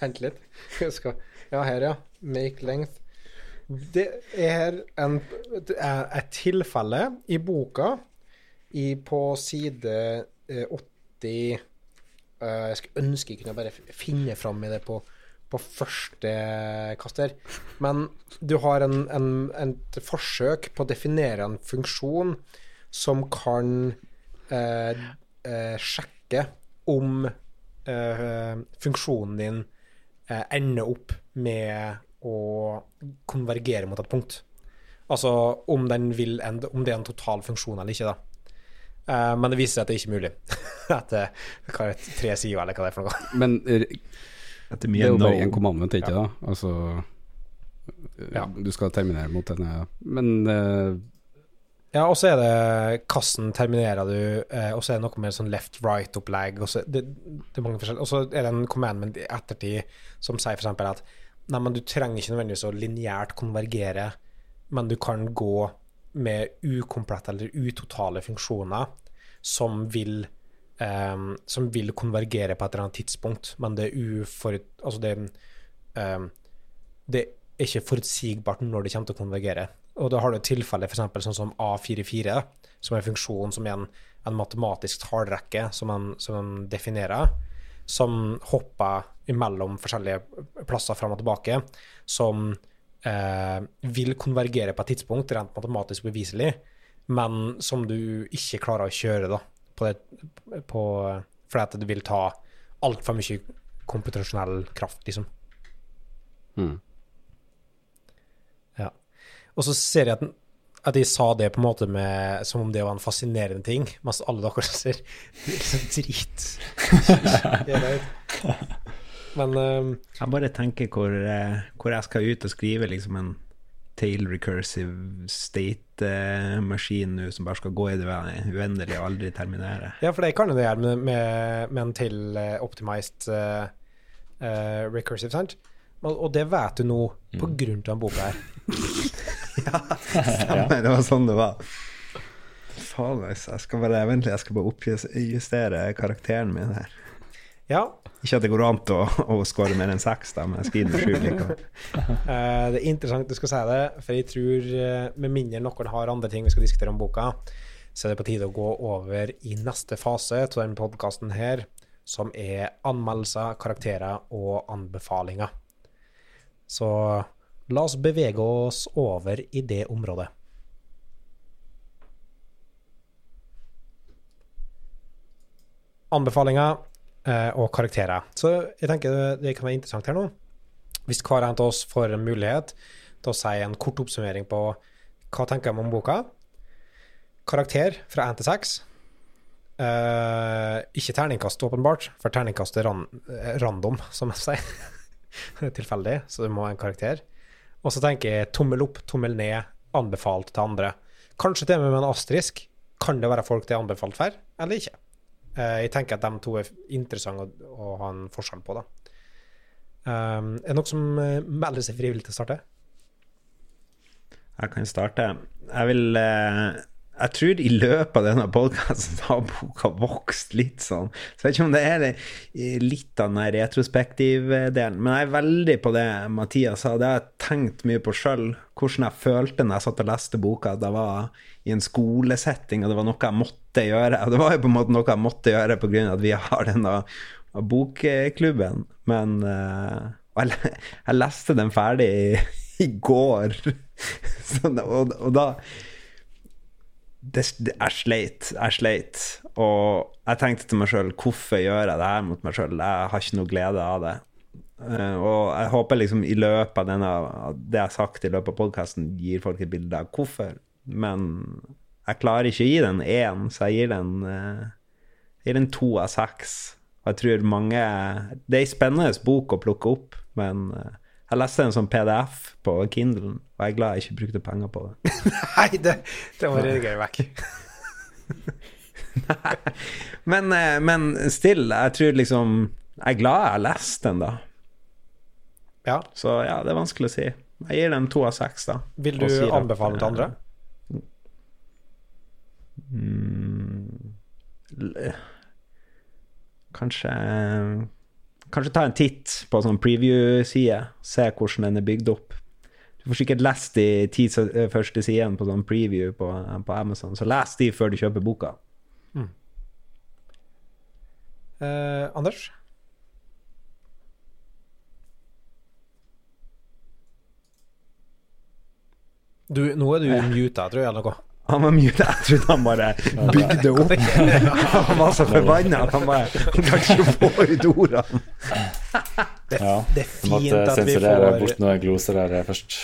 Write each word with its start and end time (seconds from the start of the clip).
Vent 0.00 0.20
litt. 0.20 0.40
Skal 0.90 1.20
Ja, 1.52 1.62
her, 1.64 1.80
ja. 1.80 1.92
Make 2.20 2.66
length. 2.66 2.98
Det 3.68 4.06
er 4.32 4.78
en, 4.96 5.18
et 5.52 6.30
tilfelle 6.32 7.02
i 7.28 7.36
boka 7.36 7.90
i, 8.72 8.94
på 8.96 9.20
side 9.36 9.92
eh, 10.48 10.64
80 10.64 11.28
eh, 11.28 11.58
Jeg 12.40 12.78
skulle 12.80 13.04
ønske 13.04 13.34
jeg 13.34 13.42
kunne 13.42 13.56
bare 13.58 13.72
finne 13.92 14.36
fram 14.40 14.64
i 14.64 14.72
det 14.72 14.80
på, 14.86 15.02
på 15.52 15.60
første 15.60 16.32
kast 17.00 17.20
her. 17.20 17.36
Men 17.84 18.06
du 18.40 18.56
har 18.64 18.86
en, 18.86 19.04
en, 19.12 19.28
et 19.52 20.00
forsøk 20.04 20.70
på 20.72 20.86
å 20.86 20.88
definere 20.88 21.44
en 21.44 21.60
funksjon 21.60 22.38
som 22.88 23.26
kan 23.28 23.92
eh, 24.48 25.06
eh, 25.44 25.76
sjekke 25.76 26.46
om 26.88 27.28
eh, 27.28 28.52
funksjonen 28.80 29.40
din 29.40 29.64
eh, 30.30 30.44
ender 30.56 30.88
opp 30.88 31.12
med 31.36 32.07
å 32.28 33.12
konvergere 33.30 33.88
mot 33.90 34.00
et 34.02 34.08
punkt. 34.12 34.42
Altså 35.08 35.30
om, 35.72 35.86
den 35.88 36.10
vil 36.16 36.38
ende, 36.44 36.68
om 36.74 36.84
det 36.84 36.92
er 36.92 36.98
en 37.00 37.06
total 37.08 37.40
funksjon 37.46 37.78
eller 37.80 37.94
ikke, 37.94 38.10
da. 38.12 38.16
Eh, 39.08 39.34
men 39.40 39.50
det 39.54 39.58
viser 39.60 39.78
seg 39.78 39.84
at 39.86 39.88
det 39.90 39.94
er 39.96 40.02
ikke 40.02 40.16
mulig. 40.16 40.32
Etter 40.98 41.30
hva 41.72 41.86
er 41.86 41.94
det, 41.94 42.16
tre 42.20 42.34
sider, 42.36 42.60
eller 42.62 42.76
hva 42.76 42.84
det 42.88 42.90
er 42.92 42.96
for 42.98 43.08
noe. 43.08 43.28
Men 43.40 43.54
etter 44.68 44.90
mye 44.92 45.00
det 45.00 45.06
er 45.08 45.14
jo 45.14 45.20
bare 45.22 45.44
én 45.46 45.52
commandment, 45.54 45.94
ikke 45.96 46.12
det? 46.12 46.26
Altså 46.52 46.72
Ja. 48.34 48.42
Du 48.52 48.68
skal 48.74 48.90
terminere 48.92 49.30
mot 49.32 49.48
denne 49.48 49.86
Men 50.04 50.26
eh, 50.52 50.90
Ja, 51.94 52.02
og 52.10 52.18
så 52.20 52.34
er 52.34 52.36
det 52.42 53.06
kassen 53.08 53.48
terminerer 53.56 54.04
du, 54.04 54.18
eh, 54.52 54.74
og 54.76 54.82
så 54.84 54.92
er 54.92 54.98
det 55.00 55.06
noe 55.06 55.22
mer 55.24 55.32
sånn 55.32 55.48
left-right-opplegg. 55.48 56.60
og 56.60 56.68
så- 56.68 56.84
Det, 56.84 57.00
det 57.08 57.56
er 57.56 57.64
mange 57.64 57.80
forskjellige. 57.80 58.04
Og 58.04 58.10
så 58.10 58.20
er 58.28 58.42
det 58.44 58.52
en 58.52 58.66
commandment 58.68 59.16
i 59.16 59.24
ettertid 59.24 59.88
som 60.20 60.36
sier 60.36 60.60
f.eks. 60.60 60.68
at 60.68 61.02
nei, 61.48 61.60
men 61.60 61.74
du 61.74 61.82
trenger 61.82 62.20
ikke 62.20 62.34
nødvendigvis 62.34 62.66
å 62.68 62.72
lineært 62.76 63.36
konvergere, 63.38 64.08
men 64.74 64.88
du 64.88 64.96
kan 65.00 65.26
gå 65.36 65.68
med 66.18 66.64
ukomplette 66.66 67.32
eller 67.32 67.54
utotale 67.54 68.22
funksjoner 68.24 68.88
som 69.44 69.84
vil 69.92 70.26
um, 70.78 71.32
som 71.46 71.68
vil 71.74 71.92
konvergere 71.96 72.56
på 72.56 72.64
et 72.64 72.74
eller 72.74 72.86
annet 72.86 73.00
tidspunkt, 73.02 73.54
men 73.58 73.76
det 73.78 73.88
er 73.88 74.22
uforut... 74.22 74.68
Altså 74.82 75.02
det, 75.02 75.14
um, 75.94 76.28
det 77.06 77.24
er 77.24 77.66
ikke 77.66 77.86
forutsigbart 77.92 78.62
når 78.64 78.86
det 78.86 78.94
kommer 78.94 79.10
til 79.10 79.16
å 79.16 79.22
konvergere. 79.22 79.66
Og 79.98 80.12
da 80.12 80.20
har 80.22 80.30
du 80.30 80.38
et 80.38 80.46
tilfelle 80.46 80.86
eksempel 80.86 81.24
sånn 81.24 81.36
som 81.36 81.54
A44, 81.58 82.36
som 82.78 82.94
er 82.94 83.00
en 83.00 83.08
funksjon 83.08 83.54
som 83.54 83.66
er 83.66 83.74
en, 83.74 83.88
en 84.28 84.38
matematisk 84.38 85.08
tallrekke 85.08 85.68
som 85.74 85.90
man, 85.90 86.12
som 86.22 86.36
man 86.38 86.68
definerer, 86.70 87.32
som 87.88 88.36
hopper 88.50 89.06
mellom 89.32 89.76
forskjellige 89.80 90.64
plasser 90.68 90.96
fram 90.96 91.14
og 91.14 91.20
tilbake, 91.20 91.60
som 92.08 92.50
eh, 92.52 93.60
vil 93.94 94.14
konvergere 94.20 94.74
på 94.76 94.84
et 94.84 94.92
tidspunkt, 94.94 95.32
rent 95.36 95.54
matematisk 95.56 96.08
beviselig, 96.08 96.52
men 97.16 97.56
som 97.64 97.86
du 97.88 98.28
ikke 98.28 98.60
klarer 98.66 98.88
å 98.88 98.94
kjøre 98.94 99.30
da, 99.32 99.40
på 99.78 99.88
det, 99.88 99.96
på, 100.68 100.82
fordi 101.48 101.64
at 101.64 101.78
det 101.80 101.88
vil 101.88 102.04
ta 102.04 102.26
altfor 102.84 103.16
mye 103.18 103.40
komputasjonell 103.88 104.66
kraft, 104.76 105.00
liksom. 105.08 105.24
mm. 106.60 106.76
Ja. 108.78 108.92
Og 109.56 109.64
så 109.64 109.74
ser 109.76 110.12
jeg 110.12 110.18
at, 110.18 110.28
at 110.86 110.94
de 110.94 111.02
sa 111.06 111.32
det 111.34 111.50
på 111.54 111.60
en 111.60 111.66
måte 111.66 111.88
med, 111.90 112.46
som 112.46 112.62
om 112.62 112.70
det 112.72 112.84
var 112.86 112.94
en 112.94 113.02
fascinerende 113.02 113.64
ting, 113.66 113.88
mens 114.06 114.22
alle 114.30 114.44
dere 114.44 114.64
ser 114.66 115.00
liksom 115.48 115.80
drit. 115.96 116.46
Men 119.38 119.58
um, 119.58 119.90
Jeg 120.18 120.32
bare 120.32 120.48
tenker 120.54 120.88
hvor, 120.92 121.12
eh, 121.12 121.60
hvor 121.78 121.94
jeg 121.94 122.06
skal 122.06 122.30
ut 122.32 122.46
og 122.46 122.50
skrive 122.54 122.88
liksom 122.90 123.18
en 123.20 123.36
tail 123.98 124.28
recursive 124.30 125.26
state-maskin 125.32 127.16
nå 127.18 127.32
som 127.34 127.48
bare 127.48 127.58
skal 127.58 127.74
gå 127.74 127.88
i 127.90 127.96
det 127.98 128.06
uendelige 128.06 129.00
og 129.00 129.08
aldri 129.10 129.32
terminere. 129.34 129.92
ja, 130.02 130.12
for 130.12 130.22
det 130.22 130.36
kan 130.38 130.52
jo 130.52 130.56
det 130.58 130.66
gjøre 130.68 130.84
med, 130.84 131.02
med, 131.08 131.72
med 131.72 131.82
en 131.82 131.96
til 131.98 132.38
eh, 132.38 132.62
optimized 132.62 133.26
uh, 133.32 133.66
uh, 134.38 134.84
recursive, 134.94 135.34
sant? 135.34 135.56
Og, 136.04 136.12
og 136.14 136.34
det 136.34 136.46
vet 136.50 136.78
du 136.78 136.86
nå 136.86 137.00
på 137.40 137.50
grunn 137.58 137.82
av 137.82 137.90
den 137.90 138.02
boka 138.04 138.30
her. 138.30 138.36
Nei, 140.68 140.80
det 140.82 140.88
var 140.88 141.04
sånn 141.06 141.28
det 141.28 141.36
var. 141.38 141.60
Faen, 142.78 143.22
altså. 143.26 143.54
Jeg 143.54 143.64
skal 143.64 143.84
bare 143.84 144.06
vent 144.08 144.28
jeg 144.28 144.42
skal 144.42 144.58
bare 144.58 144.72
oppjustere 144.72 145.84
karakteren 145.98 146.54
min 146.54 146.74
her. 146.76 146.96
Ja, 147.68 147.82
Ikke 148.24 148.38
at 148.38 148.44
det 148.46 148.48
går 148.48 148.62
an 148.64 148.78
å, 148.94 149.02
å 149.28 149.42
score 149.46 149.76
mer 149.76 149.90
enn 149.92 150.00
seks, 150.00 150.32
da, 150.34 150.46
men 150.48 150.62
jeg 150.62 150.70
skal 150.70 150.80
gi 150.80 150.84
den 150.88 151.02
sju 151.02 151.24
likevel. 151.24 151.58
Eh, 152.28 152.66
det 152.72 152.80
er 152.80 152.86
interessant 152.90 153.28
du 153.28 153.34
skal 153.36 153.50
si 153.50 153.60
det, 153.70 153.82
for 154.04 154.16
jeg 154.16 154.26
tror 154.28 154.66
eh, 154.76 155.06
med 155.20 155.32
mindre 155.32 155.60
noen 155.64 155.90
har 155.92 156.10
andre 156.12 156.28
ting 156.32 156.44
vi 156.44 156.52
skal 156.52 156.64
diskutere 156.64 156.92
om 156.92 157.00
boka, 157.00 157.30
så 157.92 158.06
er 158.06 158.12
det 158.12 158.18
på 158.20 158.26
tide 158.28 158.48
å 158.48 158.54
gå 158.54 158.68
over 158.88 159.32
i 159.48 159.56
neste 159.58 159.96
fase 160.00 160.42
av 160.44 160.56
denne 160.58 160.76
podkasten 160.78 161.32
her, 161.36 161.64
som 162.08 162.30
er 162.36 162.76
anmeldelser, 162.88 163.56
karakterer 163.60 164.28
og 164.32 164.68
anbefalinger. 164.72 165.52
Så 166.68 166.88
la 167.74 167.84
oss 167.84 167.96
bevege 168.00 168.42
oss 168.42 168.86
over 168.96 169.40
i 169.50 169.62
det 169.62 169.84
området. 169.92 170.28
Anbefalinger 176.16 176.78
eh, 177.28 177.50
og 177.52 177.68
karakterer. 177.74 178.24
Så 178.36 178.52
jeg 178.80 178.88
tenker 178.88 179.36
det 179.42 179.56
kan 179.56 179.68
være 179.68 179.80
interessant 179.80 180.08
her 180.08 180.16
nå 180.16 180.28
hvis 181.08 181.22
hver 181.24 181.40
en 181.40 181.56
av 181.56 181.70
oss 181.70 181.86
får 181.88 182.12
en 182.12 182.24
mulighet 182.24 182.74
til 183.24 183.32
å 183.32 183.36
si 183.36 183.54
en 183.64 183.76
kort 183.80 184.00
oppsummering 184.02 184.44
på 184.48 184.58
hva 184.76 185.46
tenker 185.48 185.70
jeg 185.70 185.80
om 185.80 185.88
boka. 185.92 186.18
Karakter 187.48 187.96
fra 188.12 188.26
1 188.28 188.40
til 188.40 188.48
6. 188.48 188.74
Eh, 189.78 190.76
ikke 191.00 191.14
terningkast, 191.16 191.64
åpenbart, 191.64 192.10
for 192.20 192.34
terningkast 192.34 192.76
er 192.76 192.88
ran 192.88 193.06
eh, 193.30 193.56
random, 193.62 193.96
som 194.12 194.32
jeg 194.34 194.44
sier. 194.44 194.68
Er 195.62 195.72
Tilfeldig, 195.76 196.14
så 196.26 196.42
det 196.42 196.48
må 196.50 196.64
ha 196.64 196.72
en 196.72 196.80
karakter. 196.80 197.20
Og 197.88 197.94
så 197.94 198.02
tenker 198.04 198.34
jeg 198.34 198.52
tommel 198.52 198.84
opp, 198.84 199.00
tommel 199.08 199.32
ned, 199.38 199.64
anbefalt 199.96 200.52
til 200.52 200.66
andre. 200.66 200.92
Kanskje 201.40 201.70
til 201.70 201.78
og 201.78 201.86
med 201.86 201.94
med 201.94 202.02
en 202.02 202.10
asterisk. 202.10 202.66
Kan 203.00 203.22
det 203.22 203.30
være 203.32 203.46
folk 203.46 203.64
det 203.64 203.76
er 203.76 203.80
anbefalt 203.80 204.18
for, 204.18 204.34
eller 204.60 204.76
ikke? 204.76 204.98
Eh, 205.56 205.76
jeg 205.86 205.92
tenker 205.94 206.18
at 206.18 206.26
de 206.26 206.40
to 206.44 206.58
er 206.60 206.68
interessante 206.92 207.46
å, 207.64 207.92
å 207.94 207.94
ha 208.02 208.10
en 208.12 208.26
forskjell 208.34 208.60
på, 208.66 208.76
da. 208.76 208.84
Um, 210.08 210.54
er 210.62 210.70
det 210.70 210.76
noen 210.76 210.88
som 210.88 211.18
eh, 211.20 211.46
melder 211.46 211.84
seg 211.84 211.96
frivillig 211.98 212.26
til 212.26 212.34
å 212.34 212.36
starte? 212.36 212.58
Jeg 214.58 214.72
kan 214.74 214.88
starte. 214.88 215.26
Jeg 215.68 215.90
vil 215.90 216.20
eh, 216.20 216.78
Jeg 217.18 217.34
tror 217.34 217.60
i 217.60 217.70
løpet 217.72 218.16
av 218.20 218.26
denne 218.28 218.44
podkasten 218.54 219.20
har 219.26 219.40
boka 219.48 219.90
vokst 219.98 220.54
litt 220.58 220.84
sånn. 220.84 221.08
Så 221.34 221.42
jeg 221.42 221.48
vet 221.48 221.56
ikke 221.56 221.66
om 221.66 221.74
det 221.74 221.82
er 221.82 222.02
det, 222.02 222.10
litt 222.84 223.22
av 223.22 223.32
den 223.32 223.56
retrospektiv-delen. 223.56 225.00
Men 225.02 225.16
jeg 225.16 225.26
er 225.26 225.32
veldig 225.34 225.76
på 225.82 225.92
det 225.96 226.06
Mathias 226.34 226.84
sa. 226.86 226.94
Det 227.00 227.08
har 227.08 227.18
jeg 227.18 227.48
tenkt 227.48 227.82
mye 227.88 228.02
på 228.04 228.14
sjøl. 228.14 228.52
Hvordan 228.78 229.08
jeg 229.08 229.20
følte 229.24 229.66
når 229.66 229.78
jeg 229.78 229.86
satt 229.88 230.04
og 230.04 230.10
leste 230.12 230.42
boka. 230.42 230.76
At 230.78 230.86
jeg 230.86 230.94
var 230.94 231.42
i 231.66 231.74
en 231.74 231.84
skolesetting, 231.84 232.84
og 232.84 232.92
det 232.92 233.00
var 233.00 233.08
noe 233.08 233.28
jeg 233.28 233.40
måtte 233.40 233.84
gjøre. 233.88 234.22
Og 234.22 234.32
det 234.34 234.40
var 234.44 234.54
jo 234.54 234.62
på 234.62 234.70
en 234.70 234.76
måte 234.78 234.94
noe 234.94 235.10
jeg 235.10 235.24
måtte 235.24 235.56
gjøre 235.56 235.80
pga. 235.82 236.06
at 236.14 236.22
vi 236.22 236.36
har 236.46 236.70
denne 236.70 236.94
bokklubben. 237.74 238.86
Men 239.10 239.36
eh, 239.42 240.08
og 240.38 240.54
jeg 240.54 241.16
leste 241.16 241.56
den 241.58 241.72
ferdig 241.74 242.08
i, 242.08 242.26
i 242.84 242.88
går. 243.02 243.58
Så, 244.48 244.70
og, 244.70 245.12
og 245.18 245.32
da 245.34 245.48
det, 247.34 247.44
det, 247.58 247.74
Jeg 247.74 247.94
sleit. 247.94 248.52
Jeg 248.54 248.76
sleit. 248.76 249.24
Og 249.58 250.14
jeg 250.28 250.40
tenkte 250.40 250.68
til 250.68 250.80
meg 250.80 250.90
sjøl 250.92 251.12
hvorfor 251.18 251.60
gjør 251.60 251.84
jeg 251.84 252.00
det 252.00 252.08
her 252.12 252.24
mot 252.26 252.46
meg 252.46 252.56
sjøl? 252.56 252.78
Jeg 252.78 253.12
har 253.12 253.24
ikke 253.24 253.38
noe 253.40 253.50
glede 253.50 253.84
av 253.84 254.00
det. 254.04 254.14
Eh, 254.78 255.16
og 255.16 255.50
jeg 255.56 255.72
håper 255.74 255.98
liksom 255.98 256.22
i 256.22 256.36
løpet 256.38 256.80
av 256.82 256.86
denne 256.86 257.12
det 257.58 257.80
jeg 257.80 257.86
har 257.88 257.94
sagt 257.96 258.24
i 258.24 258.32
løpet 258.32 258.54
av 258.54 258.58
podkasten, 258.60 259.10
gir 259.18 259.42
folk 259.44 259.60
et 259.62 259.72
bilde 259.72 259.98
av 259.98 260.10
hvorfor. 260.14 260.56
Men 260.88 261.28
jeg 262.08 262.20
klarer 262.22 262.48
ikke 262.48 262.64
å 262.64 262.70
gi 262.70 262.78
den 262.84 263.02
én, 263.04 263.48
så 263.52 263.68
jeg 263.68 263.82
gir 263.82 263.92
den, 263.92 264.12
eh, 264.24 264.62
jeg 265.42 265.50
gir 265.50 265.60
den 265.60 265.70
to 265.74 265.90
av 266.00 266.12
seks. 266.12 266.76
Og 267.02 267.12
jeg 267.12 267.20
tror 267.22 267.44
mange 267.46 267.82
Det 268.48 268.56
er 268.56 268.64
ei 268.64 268.68
spennende 268.68 269.12
bok 269.24 269.52
å 269.52 269.60
plukke 269.60 269.92
opp, 269.96 270.16
men 270.36 270.70
eh, 270.76 270.96
jeg 271.28 271.40
leste 271.42 271.64
en 271.66 271.74
sånn 271.76 271.90
PDF 271.92 272.36
på 272.64 272.74
Kindlen, 272.92 273.38
og 273.58 273.64
jeg 273.64 273.74
er 273.74 273.78
glad 273.78 273.96
jeg 273.96 274.06
ikke 274.06 274.18
brukte 274.22 274.40
penger 274.46 274.70
på 274.72 274.84
det. 274.86 275.14
Nei, 275.58 275.68
det, 275.84 275.94
det 276.40 276.52
var 276.52 276.64
redigere 276.64 277.00
vekk. 277.02 277.16
Men, 280.28 280.52
eh, 280.52 280.76
men 280.84 281.30
still, 281.32 281.72
jeg 281.72 281.92
tror 281.96 282.18
liksom 282.18 282.50
Jeg 283.00 283.14
er 283.14 283.18
glad 283.18 283.40
jeg 283.40 283.52
har 283.54 283.62
lest 283.64 284.04
den, 284.04 284.20
da. 284.22 284.30
Ja. 285.88 285.96
Så 286.14 286.34
ja, 286.44 286.58
det 286.62 286.70
er 286.74 286.78
vanskelig 286.78 287.08
å 287.08 287.14
si. 287.14 287.24
Jeg 287.68 287.78
gir 287.80 287.90
den 287.94 288.08
to 288.12 288.22
av 288.28 288.34
seks, 288.36 288.68
da. 288.68 288.76
Vil 289.00 289.18
du 289.22 289.26
anbefale 289.54 289.98
til 289.98 290.08
andre? 290.10 290.28
Mm, 292.88 294.12
kanskje 296.76 297.12
Kanskje 298.54 298.72
ta 298.72 298.84
en 298.88 298.96
titt 298.96 299.32
på 299.52 299.60
sånn 299.64 299.80
preview-side. 299.82 300.78
Se 301.04 301.26
hvordan 301.30 301.68
den 301.68 301.80
er 301.82 301.88
bygd 301.88 302.08
opp. 302.12 302.36
Du 302.98 303.10
får 303.10 303.20
sikkert 303.22 303.44
lest 303.44 303.76
de 303.76 304.06
ti 304.12 304.26
eh, 304.28 304.70
første 304.72 305.02
sidene 305.04 305.36
på 305.38 305.46
sånn 305.48 305.66
preview 305.68 306.14
på, 306.16 306.30
på 306.66 306.76
Amazon, 306.76 307.16
så 307.16 307.28
les 307.28 307.54
de 307.60 307.70
før 307.72 307.92
du 307.92 308.00
kjøper 308.00 308.24
boka. 308.24 308.54
Eh, 311.58 312.06
Anders? 312.14 312.50
Du, 319.48 319.62
nå 319.80 319.88
er 319.96 320.04
du 320.04 320.10
muta, 320.28 320.68
tror 320.68 320.82
jeg, 320.82 320.90
eller 320.90 321.02
noe. 321.02 321.27
Han 321.48 321.62
var 321.64 321.72
mute. 321.72 322.04
Jeg 322.04 322.24
trodde 322.26 322.46
han 322.52 322.64
bare 322.66 322.88
bygde 323.32 323.70
opp. 323.72 323.92
Han 324.88 324.98
var 324.98 325.14
så 325.16 325.24
forbanna 325.28 325.78
at 325.86 325.94
han 325.96 326.04
bare 326.08 326.42
Han 326.44 326.66
klarte 326.66 326.96
ikke 326.98 327.06
å 327.06 327.14
få 327.22 327.46
ut 327.48 327.64
ordene. 327.70 328.20
Ja. 329.48 329.74
Det 329.94 330.02
er 330.02 330.10
fint 330.12 330.28
måtte 330.34 330.58
at 330.60 330.68
vi 330.68 330.68
får 330.68 330.76
sensurere 330.76 331.30
får 331.32 331.40
bort 331.40 331.62
noen 331.64 331.80
gloser 331.80 332.18
der 332.20 332.44
først. 332.44 332.76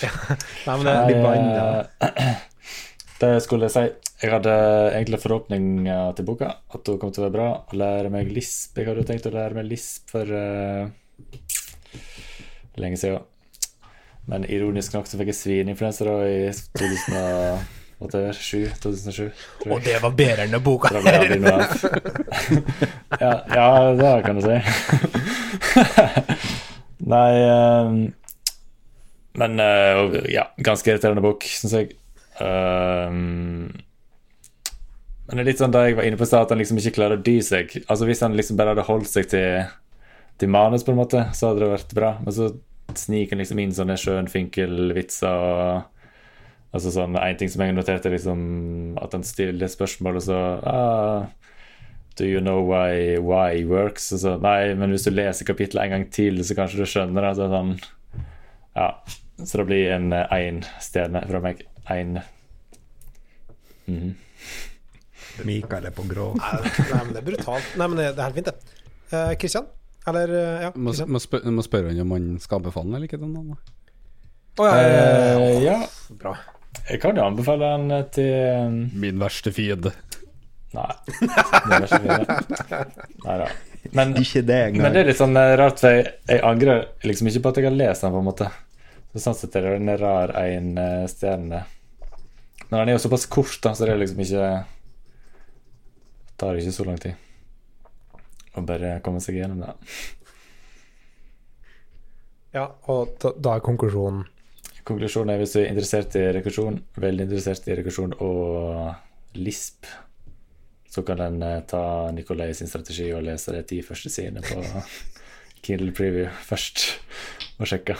Nei, 0.65 0.77
men 0.79 0.87
det, 0.87 0.95
blir 0.95 1.13
litt 1.13 1.21
banna. 1.27 2.09
eh, 2.09 2.41
Det 3.21 3.31
skulle 3.45 3.69
jeg 3.69 3.75
si. 3.75 3.85
Jeg 4.25 4.33
hadde 4.33 4.57
egentlig 4.95 5.21
forhåpninger 5.21 6.17
til 6.17 6.25
boka, 6.27 6.49
at 6.73 6.89
hun 6.89 6.97
kom 6.99 7.13
til 7.13 7.21
å 7.21 7.27
være 7.27 7.35
bra. 7.37 7.47
Å 7.69 7.79
lære 7.79 8.11
meg 8.17 8.33
lisp. 8.33 8.75
Jeg 8.81 8.89
hadde 8.89 9.05
jo 9.05 9.09
tenkt 9.11 9.29
å 9.29 9.35
lære 9.35 9.59
meg 9.59 9.69
lisp 9.69 10.09
for 10.11 10.25
uh, 10.25 10.89
lenge 12.81 12.97
siden. 12.99 13.21
Men 14.25 14.49
ironisk 14.49 14.97
nok 14.97 15.05
så 15.05 15.21
fikk 15.21 15.29
jeg 15.35 15.43
svineinfluensa 15.43 16.17
i 16.25 16.37
2007. 16.81 17.84
2007 17.99 18.71
tror 18.81 18.93
jeg. 19.23 19.31
Og 19.71 19.81
det 19.85 20.01
var 20.03 20.11
bedre 20.17 20.43
enn 20.45 20.63
boka 20.63 20.87
av. 20.91 21.05
ja, 23.23 23.33
ja, 23.55 23.67
det 23.95 24.23
kan 24.25 24.35
du 24.39 24.43
si. 24.43 24.57
Nei 27.15 27.33
ehm, 27.39 28.13
Men 29.39 29.51
eh, 29.59 29.95
ja, 30.33 30.43
ganske 30.57 30.91
irriterende 30.91 31.21
bok, 31.23 31.43
syns 31.47 31.73
jeg. 31.77 31.87
Ehm, 32.43 33.71
men 35.25 35.39
det 35.39 35.41
er 35.41 35.49
litt 35.49 35.61
sånn 35.61 35.73
da 35.73 35.87
jeg 35.87 35.97
var 35.97 36.05
inne 36.05 36.19
på 36.19 36.27
at 36.27 36.51
han 36.53 36.61
liksom 36.61 36.79
ikke 36.79 36.97
klarer 36.99 37.17
å 37.17 37.25
dy 37.25 37.39
seg. 37.43 37.65
Altså 37.87 38.05
Hvis 38.05 38.21
han 38.21 38.37
liksom 38.37 38.57
bare 38.59 38.71
hadde 38.75 38.85
holdt 38.85 39.09
seg 39.09 39.25
til, 39.31 39.63
til 40.41 40.49
manus, 40.53 40.85
på 40.85 40.91
en 40.93 41.01
måte, 41.01 41.19
så 41.33 41.49
hadde 41.49 41.61
det 41.63 41.71
vært 41.71 41.95
bra. 41.97 42.11
Men 42.21 42.31
så 42.35 42.45
sniker 42.93 43.33
han 43.33 43.41
liksom 43.41 43.61
inn 43.63 43.73
sånne 43.73 43.97
skjønfinkelvitser 43.97 45.45
og 45.49 45.94
Altså 46.73 46.91
sånn, 46.91 47.15
En 47.15 47.37
ting 47.39 47.51
som 47.51 47.63
jeg 47.63 47.75
noterte, 47.75 48.11
liksom 48.11 48.97
at 49.01 49.13
han 49.15 49.23
stiller 49.23 49.71
spørsmål, 49.71 50.19
og 50.19 50.25
så 50.25 50.39
ah, 50.67 51.27
Do 52.19 52.27
you 52.27 52.41
know 52.41 52.63
why 52.63 53.17
why 53.19 53.63
works? 53.67 54.11
Og 54.15 54.21
så, 54.23 54.35
nei, 54.39 54.73
men 54.75 54.91
hvis 54.91 55.07
du 55.07 55.11
leser 55.11 55.47
kapittelet 55.47 55.85
en 55.85 55.95
gang 55.97 56.05
til, 56.11 56.39
så 56.47 56.55
kanskje 56.55 56.81
du 56.81 56.87
skjønner 56.87 57.27
det. 57.27 57.33
Så, 57.39 57.47
sånn, 57.51 57.73
ja. 58.75 58.89
så 59.43 59.61
det 59.61 59.65
blir 59.67 59.91
en 59.97 60.13
én 60.15 60.61
stjerne 60.83 61.23
fra 61.27 61.43
meg. 61.43 61.65
Én. 61.91 62.21
Mhm. 63.85 64.15
Mikael 65.43 65.89
er 65.89 65.95
på 65.95 66.05
grå. 66.07 66.29
Nei, 66.39 67.01
men 67.03 67.11
det 67.11 67.19
er 67.19 67.27
brutalt. 67.27 67.73
Nei, 67.75 67.89
men 67.91 67.99
det, 67.99 68.09
det 68.15 68.23
er 68.23 68.29
helt 68.29 68.39
fint, 68.39 68.51
det. 68.51 68.75
Kristian? 69.41 69.67
Uh, 69.67 70.09
Eller 70.11 70.31
uh, 70.31 70.63
ja, 70.63 70.71
Må, 70.75 70.93
må, 71.11 71.19
spør, 71.19 71.43
må 71.51 71.63
spørre 71.65 71.91
han 71.91 72.03
om 72.05 72.13
han 72.15 72.27
skal 72.39 72.61
anbefale 72.61 72.87
den 72.87 72.99
eller 72.99 73.09
ikke. 73.09 73.19
Den, 73.19 73.35
da. 73.35 73.57
Å, 74.55 74.67
ja, 74.69 74.75
ja, 74.79 75.07
ja, 75.35 75.55
ja, 75.65 76.15
Bra. 76.15 76.37
Jeg 76.89 77.01
kan 77.01 77.17
jo 77.17 77.25
anbefale 77.25 77.71
den 77.77 78.09
til 78.13 78.75
Min 78.99 79.21
verste 79.21 79.53
fiende. 79.55 79.93
Nei. 80.75 80.91
Min 81.21 81.85
verste 81.85 82.01
ikke. 82.03 82.79
Nei 83.25 83.37
da. 83.41 83.49
Men, 83.93 84.15
Ikke 84.17 84.41
det 84.41 84.59
men 84.73 84.93
det 84.95 85.03
er 85.03 85.09
litt 85.11 85.19
sånn 85.19 85.37
eh, 85.37 85.53
rart, 85.59 85.77
for 85.79 85.93
jeg, 85.93 86.07
jeg 86.25 86.41
angrer 86.43 86.87
liksom 87.05 87.29
ikke 87.29 87.43
på 87.45 87.51
at 87.51 87.59
jeg 87.61 87.67
har 87.67 87.75
lest 87.77 88.05
den, 88.05 88.15
på 88.15 88.21
en 88.21 88.27
måte. 88.27 88.47
Så 89.13 89.21
sånn 89.27 89.37
sett 89.37 89.57
er 89.59 89.67
det 89.67 89.75
en 89.77 89.91
rar 90.01 90.33
en 90.41 90.71
eh, 90.81 91.03
stjerne. 91.11 91.61
Men 92.65 92.79
den 92.79 92.89
er 92.89 92.97
jo 92.97 93.03
såpass 93.05 93.27
kort, 93.29 93.59
da, 93.63 93.75
så 93.77 93.85
det 93.85 93.93
er 93.93 94.01
liksom 94.01 94.23
ikke 94.25 94.49
Det 96.25 96.33
tar 96.41 96.57
ikke 96.59 96.73
så 96.75 96.87
lang 96.87 96.97
tid 96.99 97.21
å 98.55 98.63
bare 98.65 98.97
komme 99.03 99.21
seg 99.23 99.37
gjennom 99.37 99.61
det. 99.61 99.73
Ja, 102.55 102.69
og 102.91 103.17
da, 103.19 103.33
da 103.35 103.57
er 103.57 103.63
konklusjonen 103.63 104.23
Konklusjonen 104.85 105.33
er 105.33 105.41
hvis 105.41 105.55
du 105.55 105.61
er 105.63 105.71
interessert 105.71 106.15
i 106.19 106.27
rekursjon, 106.35 106.77
veldig 107.01 107.25
interessert 107.25 107.65
i 107.69 107.77
rekursjon 107.79 108.13
og 108.21 109.39
lisp, 109.39 109.87
så 110.91 111.01
kan 111.03 111.23
en 111.25 111.41
eh, 111.43 111.63
ta 111.67 112.11
Nikolai 112.15 112.51
sin 112.55 112.69
strategi 112.69 113.09
og 113.13 113.25
lese 113.25 113.55
de 113.55 113.63
ti 113.67 113.81
første 113.83 114.11
sidene 114.13 114.45
på 114.45 114.61
Kindle 115.65 115.91
Preview 115.95 116.29
først, 116.45 116.85
og 117.57 117.67
sjekke. 117.71 117.97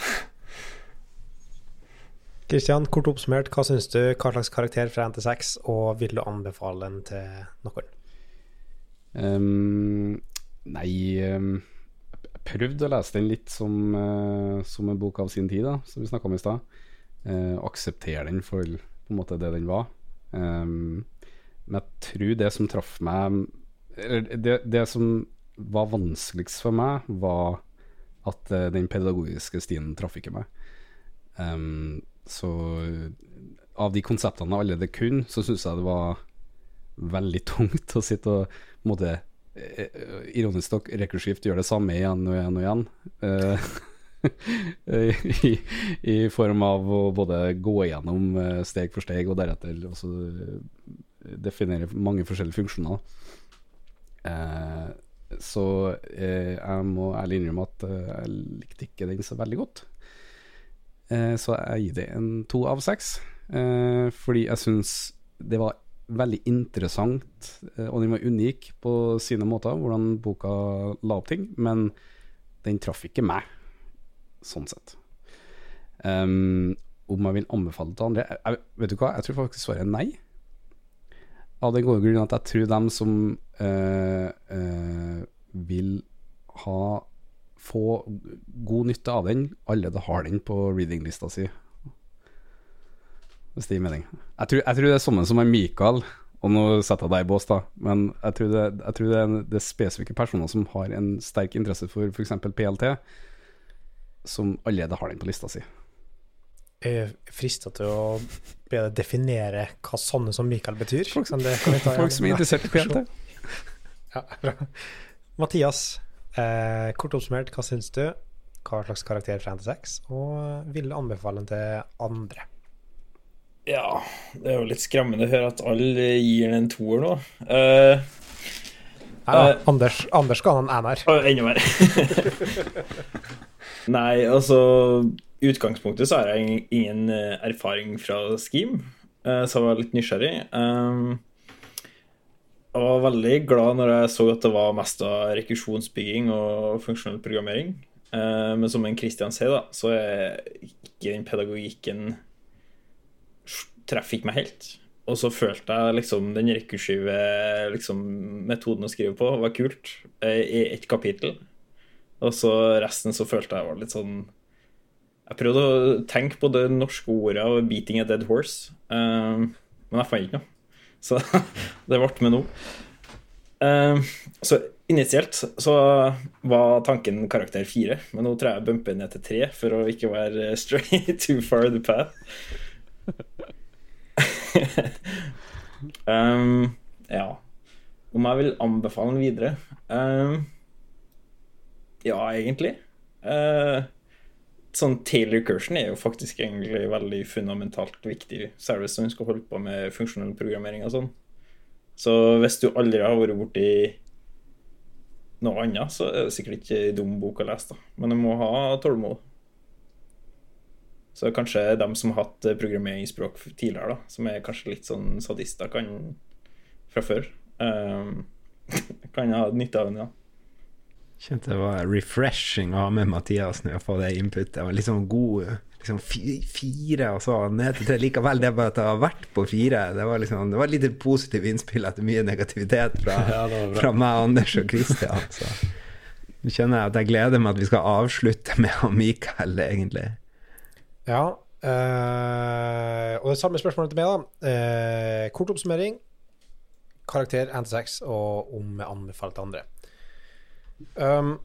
Kristian, 2.46 2.86
kort 2.94 3.08
oppsummert, 3.10 3.50
hva 3.50 3.64
syns 3.66 3.88
du? 3.90 3.98
Hva 4.14 4.30
slags 4.36 4.52
karakter 4.54 4.90
fra 4.94 5.08
NT6, 5.10 5.56
og 5.66 5.98
vil 5.98 6.14
du 6.14 6.22
anbefale 6.22 6.86
den 6.86 7.00
til 7.08 7.26
noen? 7.66 7.88
Um, 9.16 10.20
nei 10.70 10.90
ehm, 11.24 11.56
Jeg 12.46 12.60
prøvde 12.60 12.86
å 12.86 12.90
lese 12.92 13.16
den 13.16 13.26
litt 13.26 13.50
som, 13.50 13.72
uh, 13.90 14.62
som 14.66 14.90
en 14.90 14.98
bok 15.00 15.18
av 15.24 15.30
sin 15.32 15.48
tid, 15.50 15.64
da, 15.66 15.80
som 15.88 16.02
vi 16.02 16.10
snakka 16.10 16.28
om 16.28 16.36
i 16.36 16.38
stad. 16.38 16.76
Uh, 17.26 17.56
akseptere 17.66 18.28
den 18.28 18.38
for 18.46 18.62
på 18.62 19.14
en 19.14 19.18
måte 19.18 19.38
det 19.40 19.50
den 19.50 19.66
var. 19.66 19.88
Um, 20.30 21.02
men 21.66 21.80
jeg 21.80 22.04
tror 22.06 22.34
det 22.38 22.50
som 22.54 22.68
traff 22.70 22.98
meg 23.02 23.46
det, 23.96 24.60
det 24.62 24.84
som 24.86 25.24
var 25.56 25.88
vanskeligst 25.90 26.62
for 26.62 26.76
meg, 26.76 27.06
var 27.08 27.58
at 28.30 28.54
uh, 28.54 28.68
den 28.70 28.86
pedagogiske 28.90 29.64
stien 29.64 29.90
traff 29.98 30.18
ikke 30.20 30.34
meg. 30.36 30.46
Um, 31.40 32.04
så 32.26 32.50
av 33.76 33.92
de 33.94 34.02
konseptene 34.06 34.54
jeg 34.54 34.66
allerede 34.66 34.92
kunne, 34.94 35.26
så 35.30 35.42
syns 35.44 35.66
jeg 35.66 35.80
det 35.80 35.86
var 35.86 36.22
veldig 36.96 37.42
tungt 37.52 37.96
å 37.96 38.04
sitte 38.04 38.32
og 38.32 38.46
på 38.46 38.86
en 38.86 38.92
måte 38.92 39.10
eh, 39.12 39.18
eh, 39.20 39.32
ironisk 40.36 40.72
nok 40.74 40.88
rekordskift 41.02 41.46
gjør 41.46 41.60
det 41.60 41.66
samme 41.68 41.96
igjen 41.96 42.26
og 42.26 42.36
igjen 42.36 42.56
og 42.56 42.64
igjen. 42.64 42.88
Eh, 44.86 45.26
I, 45.46 45.52
I 46.02 46.14
form 46.34 46.64
av 46.66 46.88
å 46.90 47.00
både 47.14 47.36
gå 47.62 47.74
igjennom 47.84 48.36
eh, 48.40 48.62
steg 48.66 48.90
for 48.94 49.04
steg 49.04 49.28
og 49.30 49.36
deretter 49.38 49.76
også 49.86 50.10
eh, 50.26 50.56
definere 51.46 51.86
mange 51.92 52.24
forskjellige 52.26 52.58
funksjoner. 52.58 52.98
Eh, 54.26 54.88
så 55.42 55.66
eh, 56.14 56.54
jeg 56.56 56.88
må 56.90 57.12
ærlig 57.18 57.40
innrømme 57.40 57.66
at 57.66 57.86
eh, 57.86 58.10
jeg 58.10 58.34
likte 58.64 58.88
ikke 58.88 59.10
den 59.10 59.26
så 59.26 59.38
veldig 59.38 59.60
godt. 59.62 59.84
Eh, 61.10 61.34
så 61.38 61.56
jeg 61.58 61.86
gir 61.86 61.98
det 62.00 62.08
en 62.16 62.30
to 62.50 62.64
av 62.70 62.82
seks, 62.84 63.16
eh, 63.54 64.08
fordi 64.14 64.46
jeg 64.48 64.62
syns 64.62 64.96
det 65.38 65.60
var 65.62 65.76
veldig 66.06 66.40
interessant, 66.46 67.50
eh, 67.76 67.88
og 67.88 68.02
den 68.02 68.12
var 68.14 68.24
unik 68.24 68.70
på 68.82 68.92
sine 69.22 69.46
måter, 69.48 69.74
hvordan 69.74 70.16
boka 70.22 70.52
la 71.02 71.18
opp 71.18 71.30
ting, 71.32 71.48
men 71.58 71.90
den 72.66 72.78
traff 72.82 73.04
ikke 73.06 73.24
meg, 73.26 73.46
sånn 74.44 74.68
sett. 74.70 74.94
Um, 76.04 76.76
om 77.10 77.26
jeg 77.28 77.38
vil 77.38 77.50
anbefale 77.54 77.90
det 77.90 77.96
til 77.96 78.04
andre 78.04 78.24
jeg, 78.28 78.58
Vet 78.76 78.92
du 78.92 78.96
hva, 79.00 79.14
jeg 79.16 79.26
tror 79.26 79.36
faktisk 79.38 79.64
svaret 79.64 79.86
er 79.86 79.90
nei. 79.90 80.06
Av 81.64 81.72
den 81.72 81.86
gode 81.86 82.02
grunn 82.04 82.20
at 82.20 82.34
jeg 82.36 82.48
tror 82.50 82.66
dem 82.70 82.88
som 82.92 83.12
eh, 83.64 84.28
eh, 84.28 85.20
vil 85.66 85.92
ha 86.66 86.80
få 87.66 87.84
god 88.68 88.90
nytte 88.92 89.14
av 89.14 89.26
den, 89.30 89.48
allerede 89.66 90.02
har 90.06 90.26
den 90.26 90.42
på 90.44 90.58
reading-lista 90.76 91.30
si. 91.32 91.48
Hvis 93.56 93.68
det 93.70 93.78
gir 93.78 93.84
mening. 93.86 94.04
Jeg 94.36 94.50
tror, 94.52 94.62
jeg 94.62 94.78
tror 94.78 94.86
det 94.86 94.94
er 94.94 95.04
sånne 95.06 95.26
som 95.28 95.40
er 95.40 95.48
Mikael, 95.48 96.02
og 96.44 96.52
nå 96.52 96.64
setter 96.84 97.08
jeg 97.08 97.14
deg 97.14 97.24
i 97.24 97.28
bås, 97.30 97.46
da, 97.48 97.62
men 97.82 98.10
jeg 98.20 98.36
tror 98.38 98.52
det, 98.52 98.64
jeg 98.82 98.98
tror 98.98 99.08
det, 99.10 99.22
er, 99.22 99.38
det 99.48 99.58
er 99.58 99.64
spesifikke 99.64 100.16
personer 100.18 100.50
som 100.52 100.66
har 100.74 100.92
en 100.94 101.08
sterk 101.24 101.56
interesse 101.58 101.88
for 101.90 102.12
f.eks. 102.12 102.34
PLT, 102.44 102.92
som 104.28 104.54
allerede 104.68 104.98
har 105.00 105.12
den 105.12 105.22
på 105.22 105.28
lista 105.30 105.48
si. 105.50 105.62
Jeg 106.84 107.06
er 107.06 107.12
frista 107.32 107.72
til 107.74 107.88
å 107.88 108.00
be 108.68 108.82
deg 108.82 108.96
definere 108.98 109.64
hva 109.86 109.98
sånne 109.98 110.34
som 110.36 110.48
Mikael 110.50 110.76
betyr. 110.78 111.08
Folk 111.08 111.30
som 111.30 111.40
er 111.40 112.34
interessert 112.34 112.68
i 112.68 112.72
PLT. 112.72 113.06
Ja, 114.16 114.22
bra. 114.42 114.52
Mathias, 115.40 115.80
eh, 116.36 116.92
kort 117.00 117.16
oppsummert, 117.16 117.50
hva 117.52 117.64
syns 117.64 117.90
du? 117.96 118.04
Hva 118.66 118.82
slags 118.86 119.04
karakter 119.06 119.40
fra 119.42 119.54
NT6? 119.56 119.98
Og 120.10 120.70
vil 120.74 120.94
anbefale 120.96 121.42
den 121.42 121.50
til 121.50 122.06
andre? 122.06 122.46
Ja, 123.66 124.00
det 124.38 124.52
er 124.52 124.60
jo 124.60 124.68
litt 124.70 124.82
skremmende 124.82 125.26
å 125.26 125.32
høre 125.32 125.50
at 125.50 125.62
alle 125.66 126.10
gir 126.20 126.46
den 126.46 126.60
en 126.60 126.68
toer 126.70 127.02
nå. 127.02 127.16
Uh, 127.48 128.04
da, 129.26 129.50
Eh, 129.50 129.56
Anders, 129.66 130.06
Anders 130.14 130.42
ga 130.42 130.54
han 130.60 130.68
en. 130.70 130.86
Å, 131.10 131.14
enda 131.26 131.46
mer. 131.48 131.58
Nei, 133.96 134.26
altså 134.26 134.58
I 135.42 135.50
utgangspunktet 135.50 136.06
så 136.06 136.20
har 136.20 136.30
jeg 136.34 136.66
ingen 136.70 137.10
eh, 137.10 137.34
erfaring 137.46 137.96
fra 138.02 138.20
Scheme, 138.38 138.84
uh, 139.26 139.42
så 139.46 139.58
jeg 139.58 139.66
var 139.66 139.80
litt 139.82 139.96
nysgjerrig. 139.98 140.32
Um, 140.54 141.18
jeg 142.76 142.84
var 142.84 143.04
veldig 143.08 143.36
glad 143.48 143.80
når 143.80 143.92
jeg 143.94 144.14
så 144.14 144.28
at 144.30 144.46
det 144.46 144.52
var 144.54 144.74
mest 144.76 145.02
av 145.06 145.34
rekursjonsbygging 145.38 146.30
og 146.30 146.82
funksjonell 146.84 147.18
programmering. 147.24 147.74
Eh, 148.12 148.52
men 148.60 148.70
som 148.70 148.84
en 148.86 148.98
Christian 148.98 149.32
sier, 149.34 149.50
da, 149.50 149.62
så 149.74 149.90
er 149.96 150.36
ikke 150.60 151.08
den 151.08 151.24
pedagogikken 151.26 152.02
treffer 153.88 154.18
ikke 154.18 154.30
meg 154.30 154.40
helt. 154.40 154.68
Og 155.06 155.18
så 155.20 155.30
følte 155.30 155.74
jeg 155.74 155.98
liksom 156.00 156.32
den 156.34 156.50
rekursive 156.50 157.18
liksom, 157.74 158.00
metoden 158.48 158.86
å 158.86 158.90
skrive 158.90 159.14
på 159.18 159.28
var 159.38 159.52
kult 159.54 159.92
eh, 160.24 160.42
i 160.42 160.62
ett 160.74 160.88
kapittel. 160.90 161.36
Og 162.24 162.34
så 162.34 162.50
resten 162.82 163.14
så 163.14 163.26
følte 163.28 163.58
jeg 163.58 163.68
var 163.68 163.78
litt 163.78 163.92
sånn 163.92 164.24
Jeg 165.28 165.38
prøvde 165.38 165.62
å 165.62 165.94
tenke 166.08 166.38
på 166.40 166.48
det 166.54 166.64
norske 166.72 167.12
ordet 167.12 167.42
av 167.44 167.58
'beating 167.66 168.00
a 168.00 168.06
dead 168.06 168.24
horse', 168.28 168.72
um, 168.88 169.52
men 169.90 170.00
jeg 170.00 170.10
fant 170.10 170.26
ikke 170.26 170.38
noe. 170.38 170.46
Så 171.02 171.18
det 171.90 171.98
ble 171.98 172.10
med 172.22 172.34
nå. 172.34 172.42
Um, 173.58 174.02
så 174.44 174.60
initielt 174.86 175.34
så 175.34 175.74
var 176.46 176.84
tanken 176.86 177.24
karakter 177.28 177.66
fire, 177.66 177.98
men 178.14 178.26
nå 178.26 178.36
tror 178.36 178.52
jeg 178.52 178.60
jeg 178.60 178.66
bumper 178.68 178.98
ned 178.98 179.16
til 179.16 179.24
tre 179.26 179.42
for 179.50 179.74
å 179.74 179.82
ikke 179.90 180.12
være 180.14 180.54
straight 180.62 181.18
too 181.18 181.42
far 181.42 181.70
the 181.74 181.82
path. 181.82 182.14
um, 186.08 186.76
ja 187.12 187.26
Om 188.16 188.28
jeg 188.30 188.38
vil 188.38 188.54
anbefale 188.64 189.12
den 189.12 189.20
videre? 189.20 189.50
Um, 189.92 190.46
ja, 192.06 192.16
egentlig. 192.32 192.76
Uh, 193.26 193.84
sånn 194.76 195.00
Taylor 195.08 195.42
Cursion 195.44 195.78
er 195.80 195.90
jo 195.90 195.98
faktisk 195.98 196.40
egentlig 196.40 196.86
veldig 196.92 197.22
fundamentalt 197.28 197.98
viktig 198.06 198.52
særlig 198.60 198.88
hvis 198.88 198.98
du 198.98 199.14
skal 199.14 199.30
holde 199.30 199.44
på 199.50 199.60
med 199.60 199.92
funksjonell 199.94 200.34
programmering 200.38 200.84
og 200.86 200.94
sånn. 200.94 201.08
Så 201.96 202.12
hvis 202.42 202.60
du 202.60 202.68
aldri 202.74 203.00
har 203.02 203.16
vært 203.16 203.38
borti 203.38 203.68
noe 205.44 205.64
annet, 205.64 205.92
så 205.92 206.10
er 206.10 206.26
det 206.26 206.34
sikkert 206.36 206.60
ikke 206.60 206.92
dum 206.96 207.16
bok 207.20 207.40
å 207.42 207.48
lese, 207.48 207.72
da. 207.72 207.80
Men 208.00 208.12
du 208.12 208.18
må 208.20 208.36
ha 208.40 208.76
tålmod. 208.82 209.20
Så 211.16 211.30
kanskje 211.32 211.78
dem 211.80 211.94
som 211.96 212.12
har 212.12 212.26
hatt 212.26 212.46
programmeringsspråk 212.60 213.38
tidligere, 213.56 213.94
da, 213.94 214.12
som 214.12 214.28
er 214.28 214.42
kanskje 214.44 214.74
litt 214.74 214.88
sånn 214.88 215.16
sadister, 215.24 215.70
kan 215.72 215.88
fra 216.92 217.04
før 217.04 217.28
um, 217.56 218.24
Kan 219.14 219.32
ha 219.32 219.46
nytte 219.54 219.80
av 219.80 219.88
den, 219.88 220.00
ja. 220.02 220.08
Kjente 221.22 221.54
det 221.54 221.56
var 221.56 221.86
refreshing 221.88 222.74
å 222.74 222.82
ha 222.84 222.90
med 222.92 223.08
Mathias 223.08 223.62
når 223.64 223.78
jeg 223.78 223.84
får 223.86 224.02
det 224.02 224.10
inputet. 224.18 224.58
Det 224.58 224.66
var 224.66 224.76
liksom 224.76 225.06
god 225.08 225.54
liksom 225.78 226.00
fire, 226.02 227.08
og 227.14 227.22
så 227.24 227.38
ned 227.48 227.78
til 227.78 227.88
tre. 227.88 227.96
Likevel, 228.02 228.42
det 228.42 228.50
er 228.50 228.58
bare 228.58 228.74
at 228.74 228.82
jeg 228.82 228.90
har 228.90 229.00
vært 229.00 229.24
på 229.32 229.46
fire. 229.48 229.86
Det 229.96 230.06
var 230.10 230.20
liksom 230.20 230.52
Det 230.52 230.60
var 230.60 230.72
litt 230.74 230.86
positive 231.00 231.48
innspill 231.48 231.88
etter 231.88 232.04
mye 232.04 232.26
negativitet 232.26 233.00
fra, 233.06 233.16
Ja, 233.32 233.46
fra 233.78 233.94
meg, 233.96 234.26
Anders 234.26 234.58
og 234.60 234.68
Christian. 234.74 235.24
Så 235.32 235.48
nå 236.44 236.52
kjenner 236.52 236.82
jeg 236.82 236.92
at 236.92 237.00
jeg 237.00 237.08
gleder 237.08 237.40
meg 237.42 237.56
at 237.56 237.64
vi 237.64 237.70
skal 237.70 237.88
avslutte 238.04 238.60
med 238.60 238.98
Mikael, 239.00 239.56
egentlig. 239.64 240.10
Ja. 241.06 241.36
eh, 241.62 243.14
og 243.22 243.30
det 243.32 243.38
samme 243.40 243.60
spørsmålet 243.62 243.92
til 243.92 244.00
meg, 244.00 244.10
da. 244.10 244.50
Eh, 244.50 245.30
kort 245.34 245.50
oppsummering. 245.54 245.98
Karakter 247.06 247.52
N6 247.54 248.00
og 248.02 248.54
om 248.56 248.80
jeg 248.80 248.90
anbefaler 248.90 249.34
til 249.36 249.46
andre. 249.46 249.62
Um, 250.98 251.36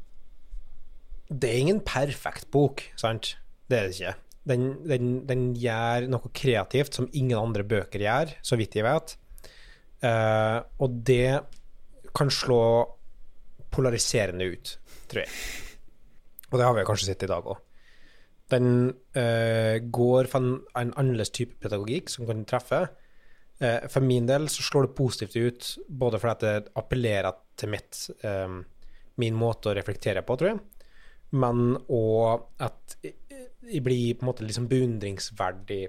det 1.29 1.49
er 1.49 1.61
ingen 1.61 1.81
perfekt 1.85 2.49
bok, 2.51 2.81
sant? 2.99 3.35
Det 3.69 3.77
er 3.77 3.87
det 3.87 3.99
ikke. 3.99 4.15
Den, 4.49 4.63
den, 4.89 5.11
den 5.29 5.43
gjør 5.55 6.09
noe 6.09 6.31
kreativt 6.35 6.97
som 6.97 7.07
ingen 7.13 7.37
andre 7.37 7.63
bøker 7.63 8.01
gjør, 8.03 8.33
så 8.41 8.57
vidt 8.59 8.75
jeg 8.75 8.87
vet. 8.87 9.15
Uh, 10.01 10.65
og 10.81 10.97
det 11.07 11.43
kan 12.17 12.33
slå 12.33 12.63
polariserende 13.71 14.49
ut, 14.51 14.73
tror 15.07 15.23
jeg. 15.23 15.35
Og 16.49 16.57
det 16.59 16.65
har 16.67 16.75
vi 16.75 16.87
kanskje 16.89 17.13
sett 17.13 17.23
i 17.23 17.29
dag 17.31 17.45
òg. 17.47 17.61
Den 18.51 18.67
uh, 19.15 19.77
går 19.79 20.27
for 20.31 20.43
en, 20.43 20.57
en 20.79 20.93
annerledes 20.99 21.33
type 21.35 21.59
pedagogikk 21.63 22.11
som 22.11 22.27
kan 22.29 22.43
treffe. 22.49 22.81
Uh, 23.61 23.87
for 23.91 24.03
min 24.03 24.27
del 24.29 24.49
så 24.51 24.65
slår 24.65 24.87
det 24.89 24.97
positivt 24.97 25.37
ut, 25.37 25.71
både 25.87 26.19
fordi 26.21 26.47
det 26.47 26.75
appellerer 26.81 27.39
til 27.61 27.69
mitt, 27.69 27.97
eh, 28.25 28.53
min 29.21 29.35
måte 29.37 29.69
å 29.69 29.75
reflektere 29.77 30.23
på, 30.25 30.33
tror 30.39 30.49
jeg, 30.49 30.61
men 31.37 31.75
òg 31.93 32.47
at 32.65 32.95
jeg, 33.03 33.83
blir 33.85 34.15
på 34.17 34.25
en 34.25 34.29
måte 34.31 34.47
liksom 34.47 34.65
beundringsverdig 34.71 35.83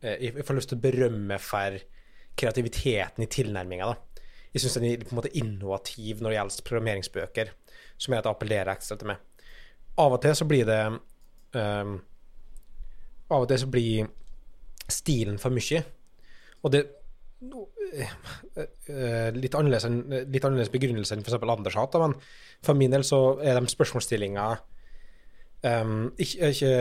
Jeg 0.00 0.46
får 0.46 0.56
lyst 0.56 0.70
til 0.70 0.78
å 0.78 0.82
berømme 0.86 1.36
for 1.42 1.74
kreativiteten 2.38 3.24
i 3.24 3.28
tilnærminga. 3.30 3.90
Jeg 4.52 4.62
syns 4.62 4.78
den 4.78 4.86
er 4.88 5.02
på 5.02 5.12
en 5.12 5.18
måte 5.18 5.32
innovativ 5.36 6.22
når 6.22 6.30
det 6.30 6.36
gjelder 6.38 6.66
programmeringsbøker, 6.68 7.50
som 7.98 8.14
gjør 8.14 8.22
at 8.22 8.28
det 8.28 8.32
appellerer 8.32 8.72
ekstra 8.72 8.96
til 8.98 9.10
meg. 9.10 9.48
Av 9.98 10.14
og 10.14 10.22
til 10.22 10.36
så 10.38 10.46
blir 10.48 10.68
det 10.68 10.78
ehm, 11.58 11.96
Av 13.28 13.44
og 13.44 13.50
til 13.50 13.60
så 13.60 13.68
blir 13.70 14.08
stilen 14.88 15.36
for 15.40 15.54
mye. 15.54 15.82
Og 16.64 16.72
det 16.72 16.84
eh, 17.92 18.14
eh, 18.56 19.28
litt, 19.36 19.54
annerledes 19.54 19.86
litt 20.32 20.44
annerledes 20.44 20.72
begrunnelse 20.72 21.16
enn 21.16 21.24
f.eks. 21.24 21.38
Anders 21.42 21.78
hatt, 21.78 21.98
men 22.00 22.16
for 22.64 22.78
min 22.78 22.94
del 22.94 23.04
så 23.06 23.38
er 23.44 23.60
de 23.60 23.70
spørsmålsstillinga 23.70 24.48
um, 25.62 26.08
ikke, 26.18 26.50
ikke 26.54 26.72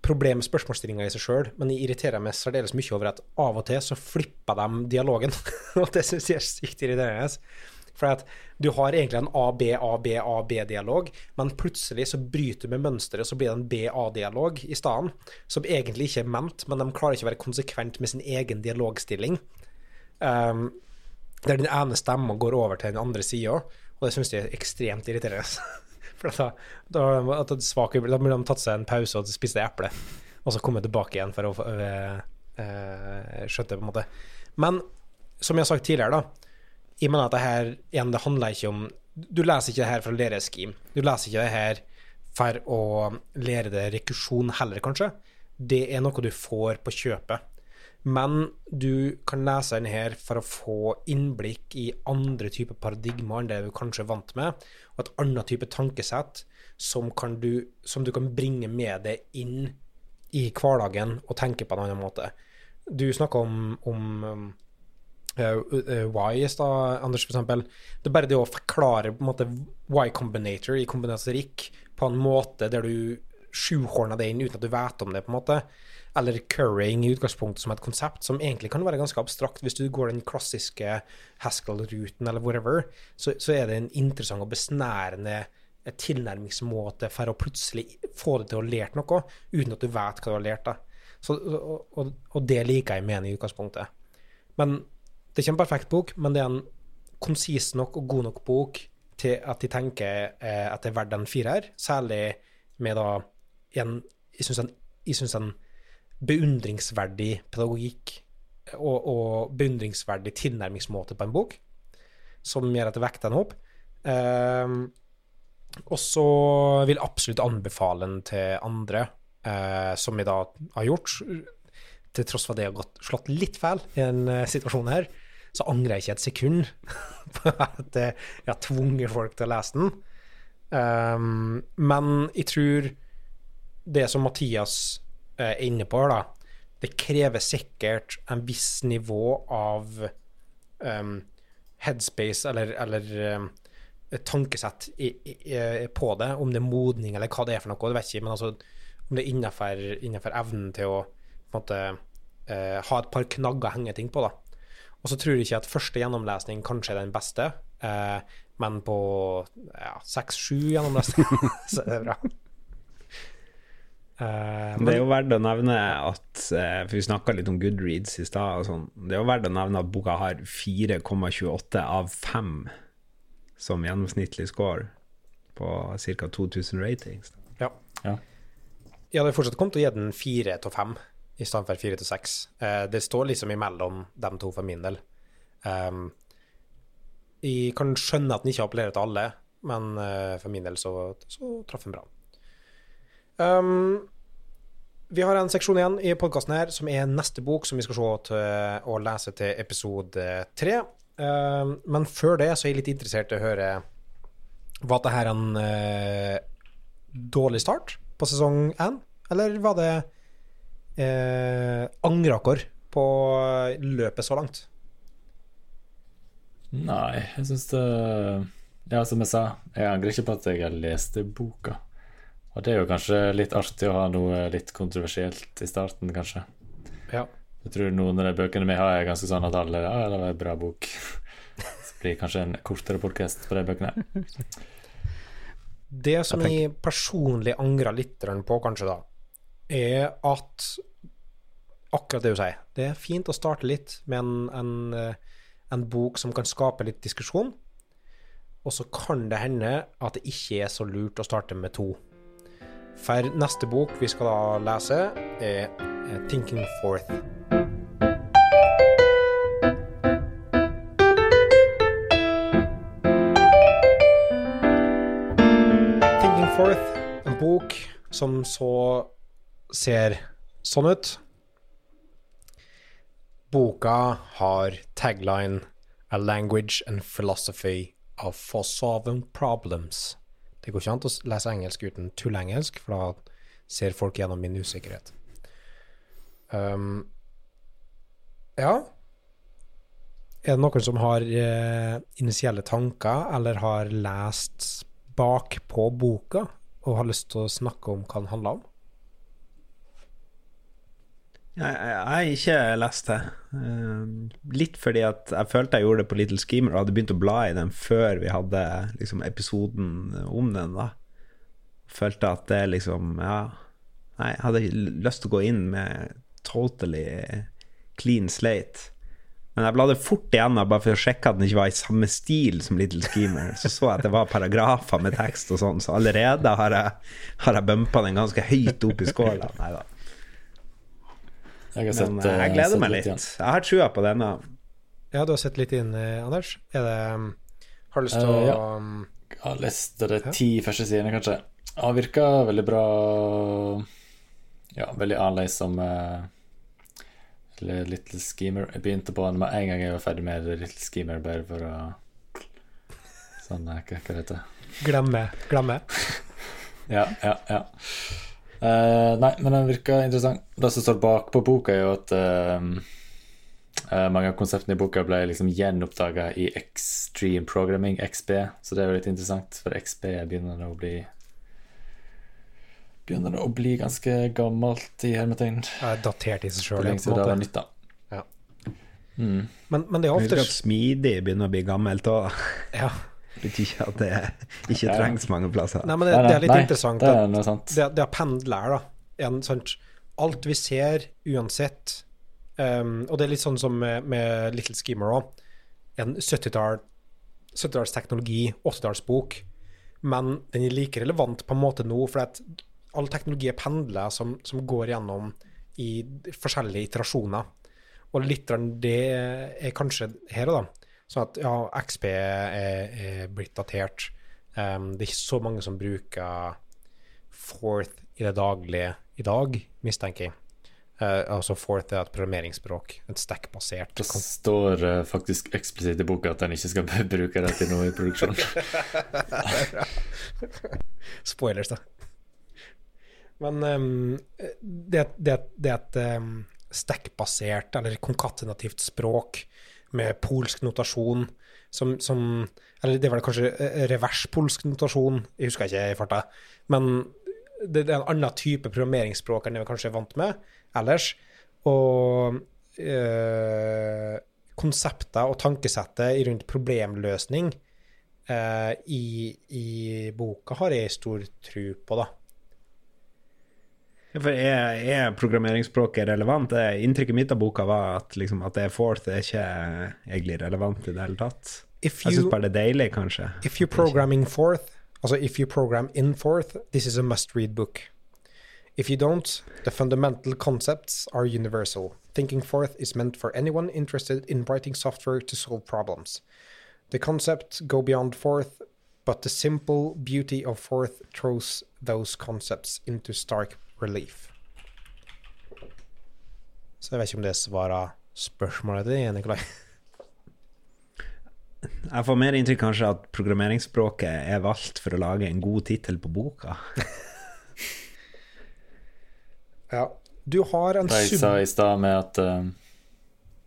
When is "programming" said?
367.48-367.96, 473.70-474.26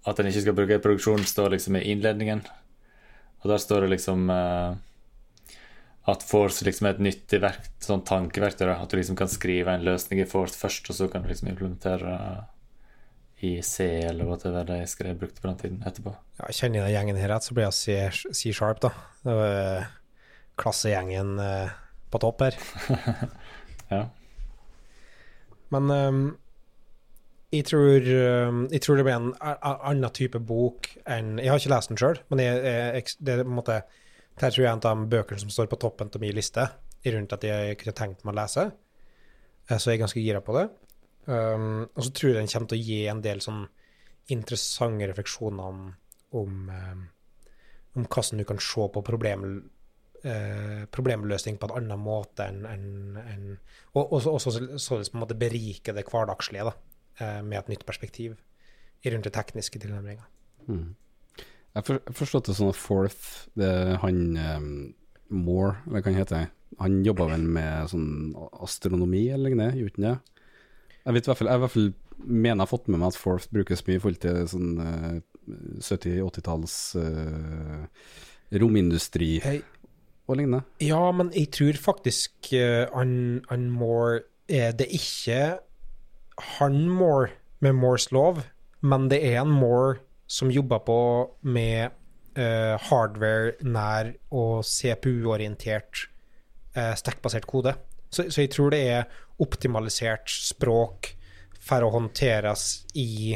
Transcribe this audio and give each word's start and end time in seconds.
At 0.07 0.19
en 0.19 0.27
ikke 0.27 0.41
skal 0.45 0.55
bruke 0.55 0.79
produksjon, 0.83 1.23
står 1.27 1.53
liksom 1.55 1.77
i 1.79 1.83
innledningen. 1.91 2.41
Og 3.43 3.51
der 3.51 3.59
står 3.59 3.85
det 3.85 3.89
liksom 3.93 4.29
eh, 4.31 4.75
at 6.09 6.23
Force 6.27 6.65
liksom 6.67 6.87
er 6.89 6.97
et 6.97 7.03
nyttig 7.05 7.39
verk, 7.43 7.69
sånn 7.83 8.03
tankeverktøy. 8.07 8.67
At 8.73 8.91
du 8.91 8.97
liksom 8.99 9.15
kan 9.19 9.29
skrive 9.31 9.71
en 9.71 9.85
løsning 9.85 10.19
i 10.19 10.27
Force 10.27 10.57
først, 10.59 10.89
og 10.91 10.97
så 10.97 11.07
kan 11.11 11.23
du 11.23 11.29
liksom 11.31 11.51
implementere 11.53 12.17
i 13.43 13.57
C 13.63 13.85
eller 14.07 14.27
hva 14.27 14.37
det 14.39 14.51
var 14.55 14.67
de 14.67 14.77
skrev 14.87 15.17
brukte 15.19 15.43
på 15.43 15.49
den 15.49 15.59
tiden 15.59 15.81
etterpå. 15.87 16.13
Ja, 16.39 16.51
kjenner 16.55 16.85
jeg 16.85 16.95
gjengen 16.95 17.19
her 17.19 17.31
rett, 17.33 17.43
så 17.47 17.55
blir 17.55 17.67
jeg 17.67 17.75
C- 17.79 18.35
C-sharp, 18.39 18.79
da. 18.83 18.91
Det 19.23 19.35
var 19.39 19.55
eh, 19.63 19.89
klassegjengen 20.59 21.33
eh, 21.43 21.73
på 22.11 22.23
topp 22.23 22.45
her. 22.47 22.59
Ja. 23.93 24.07
Men 25.69 25.89
um, 25.91 26.21
jeg, 27.53 27.65
tror, 27.69 28.07
um, 28.47 28.63
jeg 28.71 28.81
tror 28.81 28.97
det 28.97 29.03
blir 29.05 29.17
en 29.19 29.33
annen 29.43 30.07
type 30.15 30.39
bok 30.41 30.87
enn 31.05 31.35
Jeg 31.37 31.51
har 31.51 31.59
ikke 31.61 31.73
lest 31.75 31.91
den 31.91 31.99
sjøl, 32.01 32.17
men 32.31 32.41
jeg, 32.41 32.63
jeg, 32.63 33.13
det 33.19 33.35
er 33.35 33.43
på 33.43 33.51
en 33.51 33.59
måte 33.59 33.75
det 34.39 34.49
tror 34.53 34.63
jeg 34.63 34.69
er 34.69 34.73
en 34.73 34.81
av 34.83 34.97
de 34.97 35.09
bøkene 35.17 35.39
som 35.39 35.49
står 35.53 35.67
på 35.71 35.79
toppen 35.79 36.09
av 36.13 36.21
min 36.21 36.33
liste, 36.35 36.67
rundt 37.05 37.33
at 37.33 37.43
jeg 37.43 37.77
kunne 37.81 37.93
tenkt 37.95 38.23
meg 38.25 38.33
å 38.35 38.39
lese. 38.41 38.71
Eh, 39.69 39.77
Så 39.77 39.91
jeg 39.91 39.99
er 39.99 40.03
ganske 40.05 40.23
gira 40.23 40.41
på 40.41 40.53
det. 40.57 40.69
Um, 41.25 41.83
og 41.95 42.03
så 42.03 42.11
tror 42.11 42.33
jeg 42.33 42.39
den 42.41 42.47
kommer 42.51 42.67
til 42.67 42.79
å 42.79 42.83
gi 42.83 42.97
en 43.07 43.21
del 43.21 43.39
sånn 43.39 43.61
interessante 44.33 45.07
refleksjoner 45.07 45.63
om, 45.63 45.83
om, 46.35 46.69
um, 46.69 47.05
om 47.95 48.05
hvordan 48.07 48.41
du 48.41 48.45
kan 48.49 48.59
se 48.59 48.87
på 48.91 49.03
problem, 49.05 49.69
eh, 50.23 50.83
problemløsning 50.91 51.57
på 51.59 51.69
en 51.69 51.75
annen 51.83 51.99
måte 52.03 52.47
enn 52.49 52.65
en, 52.65 53.17
en, 53.17 53.45
Og 53.95 54.11
også, 54.17 54.33
også 54.33 54.51
så- 54.51 54.79
således 54.79 55.09
på 55.11 55.15
en 55.17 55.21
måte 55.27 55.37
berike 55.39 55.93
det 55.93 56.05
hverdagslige 56.09 56.63
da, 56.65 56.73
eh, 57.19 57.41
med 57.41 57.59
et 57.59 57.67
nytt 57.69 57.85
perspektiv 57.85 58.37
rundt 59.05 59.23
det 59.23 59.33
tekniske 59.33 59.79
tilnærminga. 59.79 60.23
Mm. 60.67 60.95
Jeg 61.73 61.85
har 61.87 62.13
forstått 62.13 62.49
det 62.49 62.57
sånn 62.57 62.69
at 62.69 62.77
Forth, 62.77 63.47
det 63.57 63.65
er 63.65 63.95
han 64.03 64.19
um, 64.37 64.67
Moore, 65.33 65.79
eller 65.87 66.03
hva 66.03 66.11
han 66.11 66.19
heter, 66.19 66.51
han 66.79 66.99
jobba 67.05 67.31
vel 67.31 67.47
med 67.55 67.89
sånn 67.89 68.35
astronomi 68.61 69.25
eller 69.33 69.49
lignende, 69.49 69.79
gjorde 69.81 69.97
han 69.97 70.05
det? 70.05 70.43
Jeg 71.03 71.15
vet 71.15 71.25
i 71.25 71.31
hvert 71.31 71.41
fall, 71.41 71.49
jeg 71.49 71.59
i 71.59 71.63
hvert 71.63 71.73
fall 71.73 71.89
mener 72.23 72.53
jeg 72.53 72.61
har 72.61 72.71
fått 72.71 72.91
med 72.91 73.01
meg 73.01 73.09
at 73.09 73.19
Forth 73.19 73.49
brukes 73.53 73.81
mye 73.87 73.97
i 73.97 74.03
forhold 74.03 74.21
til 74.23 74.43
sånn 74.51 74.69
uh, 74.79 75.17
70-80-talls 75.83 76.77
uh, 77.01 77.83
romindustri 78.61 79.31
hey. 79.43 79.63
og 80.29 80.37
lignende. 80.39 80.61
Ja, 80.83 81.01
men 81.15 81.33
jeg 81.33 81.49
tror 81.57 81.79
faktisk 81.81 82.53
eh, 82.53 82.85
han, 82.93 83.41
han 83.49 83.67
Moore 83.73 84.23
er 84.45 84.75
det 84.77 84.91
ikke 84.93 85.57
han 86.59 86.83
Moore 86.89 87.33
med 87.65 87.79
Moores 87.79 88.11
lov, 88.13 88.43
men 88.85 89.09
det 89.09 89.23
er 89.25 89.41
en 89.41 89.53
Moore 89.57 89.97
som 90.27 90.51
jobber 90.51 90.83
på 90.85 90.99
med 91.41 91.93
uh, 92.37 92.75
hardware 92.89 93.55
nær 93.61 94.13
og 94.31 94.63
CPU-orientert 94.67 96.07
uh, 96.77 96.93
stack-basert 96.97 97.47
kode. 97.49 97.75
Så, 98.09 98.29
så 98.29 98.45
jeg 98.45 98.53
tror 98.53 98.73
det 98.73 98.83
er 98.89 99.19
optimalisert 99.41 100.29
språk 100.29 101.13
for 101.63 101.85
å 101.85 101.93
håndteres 101.93 102.83
i 102.99 103.35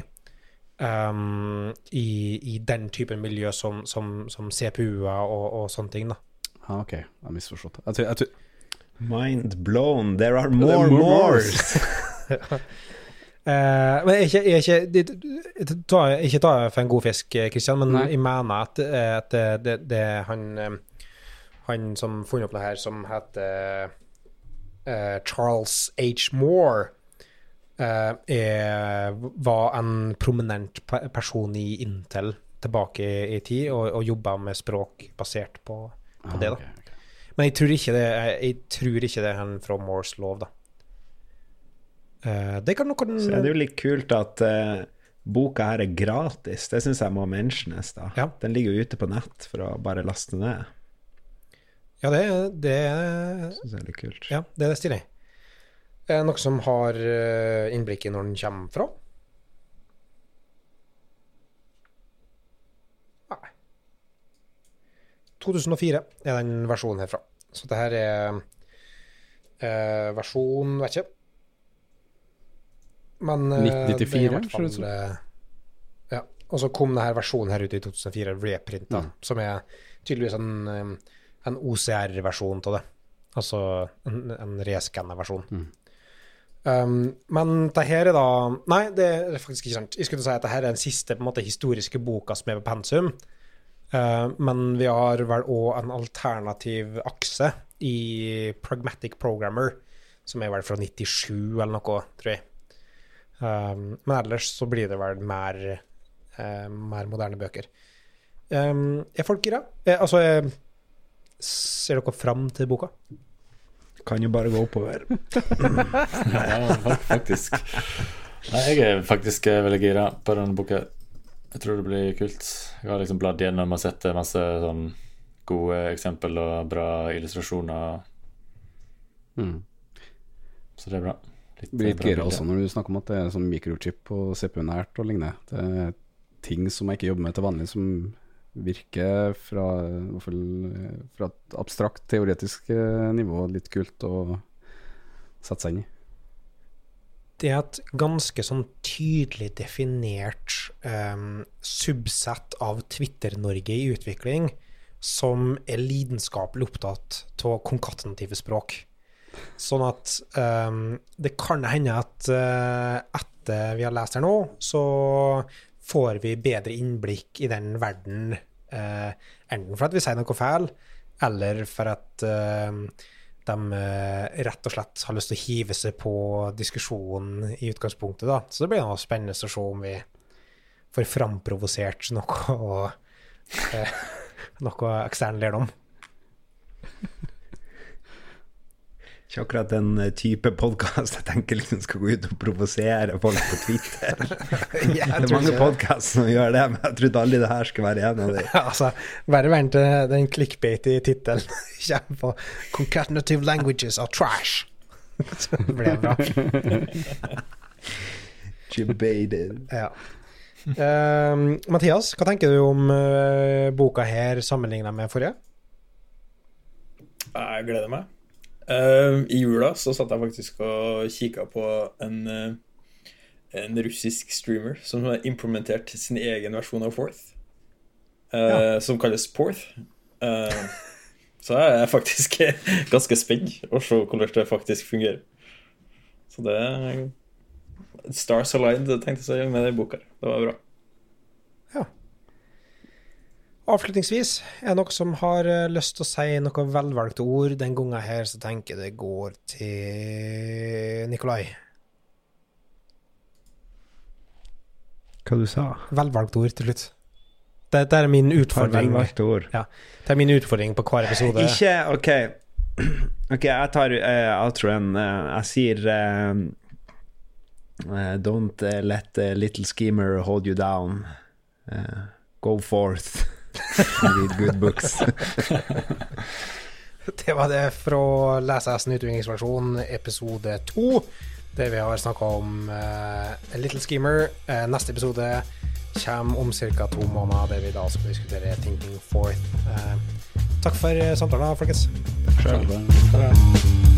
um, 0.81 1.73
i, 1.91 2.09
i 2.55 2.57
den 2.59 2.89
typen 2.93 3.21
miljø 3.21 3.51
som, 3.51 3.85
som, 3.85 4.27
som 4.29 4.51
CPU-er 4.51 5.23
og, 5.23 5.47
og 5.61 5.71
sånne 5.73 5.93
ting. 5.93 6.11
da. 6.11 6.19
Ah, 6.67 6.81
ok, 6.81 6.93
jeg 6.99 7.23
har 7.23 7.33
misforstått. 7.35 7.81
Jeg 7.85 7.99
tror, 7.99 8.09
jeg 8.11 8.21
tror, 8.21 8.35
Mind 8.97 9.59
blown, 9.63 10.15
there 10.17 10.39
are 10.39 10.49
more 10.49 10.87
more 10.89 10.89
mores! 10.89 11.77
Eh, 13.47 14.05
men 14.05 14.25
ikke, 14.25 14.41
jeg, 14.43 14.63
ikke, 14.63 14.79
det- 14.91 15.85
ta, 15.87 16.01
ikke 16.19 16.39
ta 16.43 16.51
for 16.67 16.81
en 16.81 16.89
god 16.91 17.05
fisk, 17.05 17.37
Kristian, 17.53 17.79
men 17.79 17.93
Nei. 17.95 18.01
jeg 18.11 18.19
mener 18.19 18.65
at, 18.65 18.79
eh, 18.83 19.17
at 19.17 19.31
det, 19.63 19.77
det, 19.89 20.03
han 20.27 20.43
eh, 20.57 20.75
Han 21.67 21.95
som 21.99 22.21
funnet 22.27 22.47
opp 22.47 22.53
det 22.55 22.61
her, 22.63 22.75
som 22.79 23.01
heter 23.09 23.89
uh, 24.87 25.17
Charles 25.27 25.91
H. 25.99 26.29
Moore, 26.31 26.85
uh, 27.75 28.13
er, 28.23 29.11
var 29.35 29.75
en 29.75 30.15
prominent 30.15 30.79
person 31.13 31.55
i 31.59 31.81
Intel 31.83 32.37
tilbake 32.63 33.03
i, 33.35 33.41
tid, 33.43 33.67
og, 33.75 33.91
og 33.99 34.03
jobba 34.07 34.37
med 34.39 34.55
språk 34.55 35.09
basert 35.19 35.59
på, 35.67 35.91
på 36.23 36.39
det. 36.39 36.53
da 36.53 36.55
Okay, 36.55 36.71
ok, 36.71 36.87
ok. 36.87 37.33
Men 37.35 37.49
jeg 37.49 37.55
tror 37.59 37.75
ikke 37.75 37.97
det, 37.97 38.05
jeg 38.47 38.55
tror 38.79 39.03
ikke 39.09 39.21
det 39.25 39.29
er 39.33 39.41
han 39.43 39.59
fra 39.67 39.77
Moores 39.77 40.15
lov, 40.23 40.39
da. 40.39 40.47
Eh, 42.25 42.59
det 42.65 42.77
kan 42.77 42.89
noen 42.89 43.19
Så 43.21 43.33
er 43.37 43.43
det 43.45 43.51
jo 43.51 43.59
litt 43.59 43.75
kult 43.79 44.13
at 44.15 44.41
eh, 44.45 44.85
boka 45.27 45.71
her 45.73 45.83
er 45.83 45.93
gratis. 45.97 46.69
Det 46.71 46.81
syns 46.85 47.01
jeg 47.03 47.13
må 47.13 47.27
mentiones. 47.29 47.93
da. 47.97 48.09
Ja. 48.17 48.29
Den 48.41 48.55
ligger 48.55 48.73
jo 48.73 48.87
ute 48.87 48.99
på 48.99 49.09
nett 49.11 49.49
for 49.51 49.65
å 49.65 49.69
bare 49.81 50.05
laste 50.07 50.39
ned. 50.39 50.65
Ja, 52.03 52.11
det, 52.13 52.23
det 52.61 52.77
Synes 53.57 53.71
jeg 53.73 53.81
er 53.81 53.87
litt 53.89 53.99
kult. 53.99 54.29
Ja, 54.31 54.43
det 54.57 54.69
er 54.69 54.77
stilig. 54.79 55.01
Er 56.07 56.23
noe 56.23 56.39
som 56.39 56.61
har 56.63 56.95
eh, 56.95 57.73
innblikk 57.75 58.05
i 58.07 58.13
når 58.13 58.29
den 58.29 58.37
kommer 58.39 58.71
fra? 58.71 58.85
Nei. 63.33 63.51
2004 65.43 66.03
er 66.23 66.39
den 66.39 66.69
versjonen 66.69 67.03
herfra. 67.03 67.19
Så 67.51 67.67
det 67.67 67.79
her 67.79 67.97
er 67.97 68.39
eh, 69.59 70.09
versjon 70.15 70.77
Vet 70.83 70.99
ikke. 71.01 71.16
Men 73.19 73.51
eh, 73.51 73.63
1994, 73.63 74.11
det 74.11 74.19
er 74.19 74.25
i 74.25 74.33
hvert 74.35 74.51
ser 74.51 74.59
det 74.59 74.69
ut 74.69 74.73
som. 74.73 74.83
eh, 74.83 75.15
Ja. 76.11 76.21
Og 76.49 76.59
så 76.59 76.69
kom 76.71 76.93
denne 76.95 77.15
versjonen 77.17 77.51
her 77.51 77.63
ut 77.65 77.73
i 77.73 77.79
2004, 77.79 78.35
reprint, 78.41 78.89
da, 78.89 79.01
Mm. 79.01 79.11
som 79.21 79.39
er 79.39 79.61
tydeligvis 80.05 80.33
en, 80.37 80.67
eh, 80.67 81.17
en 81.47 81.57
OCR-versjon 81.57 82.61
av 82.67 82.73
det. 82.77 82.83
Altså 83.37 83.89
en, 84.07 84.31
en 84.31 84.59
reskanna 84.65 85.15
versjon. 85.15 85.43
Mm. 85.51 85.67
Um, 86.67 87.15
men 87.31 87.69
det 87.71 87.83
her 87.87 88.07
er 88.09 88.15
da 88.17 88.23
Nei, 88.67 88.89
det 88.91 89.05
er 89.07 89.37
faktisk 89.39 89.67
ikke 89.69 89.75
sant. 89.77 89.95
Jeg 89.95 90.05
skulle 90.09 90.23
si 90.25 90.29
at 90.33 90.41
det 90.43 90.49
her 90.51 90.57
er 90.65 90.73
den 90.73 90.79
siste 90.81 91.15
på 91.15 91.21
en 91.23 91.27
måte, 91.29 91.43
historiske 91.45 91.99
boka 92.03 92.35
som 92.35 92.49
er 92.51 92.59
på 92.59 92.65
pensum. 92.67 93.13
Uh, 93.93 94.33
men 94.43 94.75
vi 94.75 94.85
har 94.89 95.21
vel 95.29 95.45
òg 95.47 95.77
en 95.79 95.91
alternativ 95.95 96.97
akse 97.07 97.53
i 97.79 98.51
Pragmatic 98.61 99.15
Programmer, 99.21 99.77
som 100.27 100.43
er 100.43 100.49
vel 100.51 100.65
fra 100.67 100.75
97 100.75 101.61
eller 101.61 101.71
noe, 101.77 102.01
tror 102.19 102.33
jeg. 102.33 102.41
Um, 103.39 103.97
men 104.05 104.15
ellers 104.17 104.47
så 104.57 104.65
blir 104.69 104.87
det 104.89 104.97
vel 104.97 105.19
mer, 105.21 105.59
uh, 106.39 106.67
mer 106.69 107.05
moderne 107.11 107.37
bøker. 107.37 107.67
Um, 108.49 109.03
er 109.13 109.27
folk 109.27 109.43
gira? 109.45 109.59
Eh, 109.85 109.97
altså, 110.01 110.21
eh, 110.23 110.47
ser 111.43 111.99
dere 111.99 112.13
fram 112.15 112.47
til 112.55 112.69
boka? 112.71 112.89
Kan 114.07 114.23
jo 114.23 114.29
bare 114.31 114.49
gå 114.53 114.61
oppover. 114.63 115.03
Ja, 116.33 116.77
faktisk. 117.09 117.57
Nei, 118.53 118.61
jeg 118.69 118.79
er 118.85 119.01
faktisk 119.03 119.49
eh, 119.51 119.59
veldig 119.65 119.79
gira 119.83 120.05
på 120.23 120.35
denne 120.37 120.55
boka. 120.55 120.85
Jeg 121.51 121.61
tror 121.63 121.79
det 121.81 121.85
blir 121.87 122.13
kult. 122.15 122.47
Jeg 122.83 122.89
har 122.91 123.01
liksom 123.01 123.19
bladd 123.19 123.41
gjennom 123.43 123.73
og 123.75 123.81
sett 123.81 124.07
masse 124.15 124.39
sånn 124.63 124.85
gode 125.47 125.77
eksempel 125.93 126.37
og 126.41 126.69
bra 126.71 126.87
illustrasjoner, 127.15 127.99
Mm. 129.37 129.59
så 130.73 130.89
det 130.89 130.97
er 130.97 131.03
bra. 131.03 131.11
Litt, 131.57 131.73
Blir 131.73 131.91
litt 131.91 132.03
gira 132.05 132.25
også 132.27 132.45
når 132.45 132.61
du 132.61 132.69
snakker 132.69 132.93
om 132.93 132.99
at 132.99 133.09
det 133.09 133.17
er 133.17 133.33
sånn 133.33 133.49
mikrochip 133.49 134.11
og 134.13 134.35
CPU-nært 134.37 135.01
og 135.01 135.09
lignende. 135.09 135.33
Det 135.49 135.65
er 135.87 135.95
ting 136.45 136.67
som 136.71 136.89
jeg 136.89 136.99
ikke 136.99 137.11
jobber 137.11 137.25
med 137.25 137.37
til 137.37 137.45
vanlig, 137.47 137.67
som 137.71 137.85
virker 138.57 139.35
fra, 139.37 139.65
fall, 140.23 140.39
eh, 140.71 140.97
fra 141.17 141.29
et 141.29 141.57
abstrakt, 141.61 142.05
teoretisk 142.09 142.71
eh, 142.73 143.09
nivå 143.13 143.45
litt 143.53 143.69
kult 143.73 144.05
å 144.07 144.39
sette 145.45 145.61
seg 145.61 145.75
inn 145.75 145.83
i. 145.83 145.87
det 147.37 147.51
er 147.53 147.59
et 147.59 147.79
ganske 147.93 148.41
sånn 148.41 148.63
tydelig 148.81 149.51
definert 149.59 150.55
um, 150.81 151.43
subsett 151.61 152.57
av 152.65 152.81
Twitter-Norge 152.89 153.75
i 153.75 153.91
utvikling 153.93 154.49
som 155.03 155.51
er 155.69 155.77
lidenskapelig 155.77 156.65
opptatt 156.71 157.19
av 157.45 157.59
konkatenative 157.67 158.37
språk. 158.39 158.86
Sånn 159.57 159.83
at 159.87 160.17
um, 160.37 160.97
det 161.17 161.33
kan 161.39 161.65
hende 161.67 161.97
at 161.99 162.29
uh, 162.31 162.97
etter 163.19 163.77
vi 163.77 163.85
har 163.87 163.95
lest 163.95 164.17
her 164.17 164.25
nå, 164.25 164.35
så 164.59 164.83
får 165.87 166.19
vi 166.23 166.35
bedre 166.43 166.75
innblikk 166.75 167.41
i 167.45 167.51
den 167.51 167.77
verden, 167.81 168.33
uh, 168.73 169.11
enten 169.53 169.77
for 169.77 169.87
at 169.87 169.95
vi 169.95 170.03
sier 170.03 170.19
noe 170.19 170.37
feil, 170.37 170.67
eller 171.23 171.63
for 171.69 171.89
at 171.93 172.25
uh, 172.27 172.83
de 173.47 173.73
eh, 173.73 174.43
rett 174.45 174.67
og 174.67 174.73
slett 174.73 175.03
har 175.07 175.15
lyst 175.15 175.31
til 175.31 175.37
å 175.37 175.43
hive 175.45 175.77
seg 175.77 175.97
på 175.99 176.13
diskusjonen 176.57 177.55
i 177.57 177.71
utgangspunktet. 177.71 178.27
da. 178.29 178.41
Så 178.49 178.65
det 178.65 178.71
blir 178.73 178.83
noe 178.83 178.99
spennende 178.99 179.35
å 179.35 179.51
se 179.51 179.63
om 179.63 179.83
vi 179.85 179.95
får 180.95 181.09
framprovosert 181.11 182.11
noe, 182.15 182.55
og, 182.55 182.85
noe 184.67 184.93
ekstern 185.05 185.41
lærdom. 185.43 185.69
Ikke 189.27 189.41
akkurat 189.43 189.71
den 189.73 189.97
eh, 189.99 190.13
type 190.15 190.53
podkast 190.55 191.17
jeg 191.17 191.25
tenker 191.27 191.59
liksom 191.59 191.81
skal 191.83 191.99
gå 191.99 192.13
ut 192.15 192.27
og 192.29 192.37
provosere 192.39 193.17
folk 193.19 193.41
på 193.49 193.57
Twitter. 193.65 194.21
Det 194.93 195.03
er 195.03 195.27
mange 195.33 195.51
podkaster 195.57 196.21
som 196.21 196.29
gjør 196.31 196.55
det, 196.55 196.63
men 196.71 196.79
jeg 196.85 196.97
trodde 197.01 197.23
aldri 197.25 197.41
det 197.41 197.49
her 197.51 197.67
skulle 197.67 197.89
være 197.89 198.07
en 198.07 198.21
av 198.23 198.31
dem. 198.37 198.47
altså, 198.69 198.93
Verre 199.27 199.51
verden 199.51 199.73
til 199.75 200.07
den 200.13 200.31
clickbate 200.31 200.95
i 200.95 201.03
tittelen 201.03 201.43
kommer 201.89 202.21
på 202.23 202.33
'Concatenative 202.71 203.43
languages 203.43 203.99
are 203.99 204.07
trash'. 204.15 204.63
Så 205.35 205.59
det 205.59 205.75
ble 205.75 205.97
bra. 205.99 206.15
Debated. 208.77 209.59
Ja. 209.73 209.89
Ehm, 210.77 211.47
Mathias, 211.73 212.13
hva 212.15 212.27
tenker 212.29 212.53
du 212.53 212.59
om 212.61 212.91
uh, 212.91 213.73
boka 213.75 214.05
her 214.07 214.43
sammenligna 214.45 214.93
med 214.93 215.09
forrige? 215.11 215.33
Jeg 217.33 217.65
gleder 217.67 217.89
meg. 217.91 218.05
Eh, 218.67 219.21
I 219.31 219.39
jula 219.39 219.71
så 219.79 219.93
satt 219.95 220.11
jeg 220.11 220.23
faktisk 220.25 220.63
og 220.65 221.11
kikka 221.13 221.45
på 221.51 221.63
en, 222.03 222.17
uh, 222.27 223.13
en 223.55 223.79
russisk 223.85 224.33
streamer 224.35 224.75
som 224.83 225.05
har 225.07 225.23
implementert 225.27 225.93
sin 225.95 226.19
egen 226.19 226.57
versjon 226.57 226.83
av 226.83 226.91
Forth, 226.95 227.31
eh, 228.35 228.75
som 228.83 228.99
kalles 228.99 229.27
Porth. 229.31 229.63
Så 231.47 231.55
jeg 231.55 231.79
er 231.79 231.87
faktisk 231.87 232.39
ganske 232.93 233.15
spent 233.15 233.61
å 233.71 233.79
se 233.79 234.01
hvordan 234.03 234.35
det 234.35 234.47
faktisk 234.49 234.89
fungerer. 234.89 235.23
Så 236.33 236.43
det 236.43 236.59
Stars 238.15 238.53
aligned, 238.55 238.91
tenkte 239.03 239.35
jeg 239.35 239.51
med 239.51 239.63
den 239.67 239.79
boka. 239.79 239.99
Det 240.19 240.27
var 240.27 240.43
bra. 240.43 241.87
Avslutningsvis, 243.67 244.37
er 244.63 244.71
det 244.71 244.77
noen 244.79 244.95
som 244.95 245.13
har 245.19 245.47
eh, 245.51 245.65
lyst 245.67 245.97
til 245.97 246.05
å 246.05 246.07
si 246.07 246.27
noe 246.39 246.67
velvalgte 246.71 247.25
ord 247.25 247.57
den 247.59 247.73
gangen 247.75 247.99
her, 247.99 248.23
så 248.29 248.39
tenker 248.39 248.75
jeg 248.75 248.83
det 248.83 248.99
går 248.99 249.33
til 249.51 251.09
Nikolai. 251.11 251.41
Hva 255.27 255.39
du 255.41 255.43
sa 255.51 255.65
Velvalgte 255.91 256.39
ord 256.39 256.55
til 256.55 256.69
slutt. 256.69 256.85
Dette 257.75 257.99
er 257.99 258.07
min 258.07 258.31
utfordring. 258.31 258.93
velvalgte 258.93 259.25
ord. 259.27 259.49
Det 259.51 260.13
er 260.13 260.19
min 260.19 260.31
utfordring 260.31 260.71
på 260.77 260.85
hver 260.87 261.09
episode. 261.09 261.43
Ikke 261.43 261.77
OK. 261.95 262.11
Ok, 263.27 263.43
jeg 263.43 263.71
tar 263.73 263.91
uh, 263.91 264.45
outroen. 264.45 264.93
Uh, 264.95 265.25
jeg 265.33 265.47
sier 265.49 265.81
uh, 265.83 266.45
eh, 267.85 268.17
Don't 268.17 268.61
eh, 268.63 268.81
let 268.81 269.17
a 269.17 269.33
little 269.35 269.65
schemer 269.65 270.19
hold 270.19 270.47
you 270.47 270.55
down. 270.55 271.05
Eh, 271.71 272.07
go 272.41 272.57
forth. 272.59 273.25
Read 274.03 274.37
good 274.37 274.59
books. 274.59 274.97
Det 277.25 277.33
var 277.33 277.47
det 277.47 277.71
fra 277.71 278.39
Lesehesten 278.43 278.93
utviklingsversjon 278.97 279.77
episode 279.89 280.57
to, 280.67 280.99
der 281.55 281.69
vi 281.71 281.79
har 281.79 281.97
snakka 281.97 282.25
om 282.25 282.67
uh, 282.67 283.55
Little 283.55 283.79
Schemer. 283.79 284.27
Uh, 284.49 284.65
neste 284.67 284.91
episode 284.91 285.41
kommer 286.03 286.39
om 286.39 286.51
ca. 286.51 286.87
to 286.91 287.07
måneder, 287.07 287.47
der 287.47 287.63
vi 287.63 287.71
da 287.71 287.87
skal 287.89 288.09
diskutere 288.09 288.55
Thinking 288.61 288.99
Forth. 289.11 289.39
Uh, 289.71 289.95
takk 290.63 290.75
for 290.75 291.15
samtalen, 291.15 291.55
folkens. 291.57 291.87
Sjøl. 292.43 293.96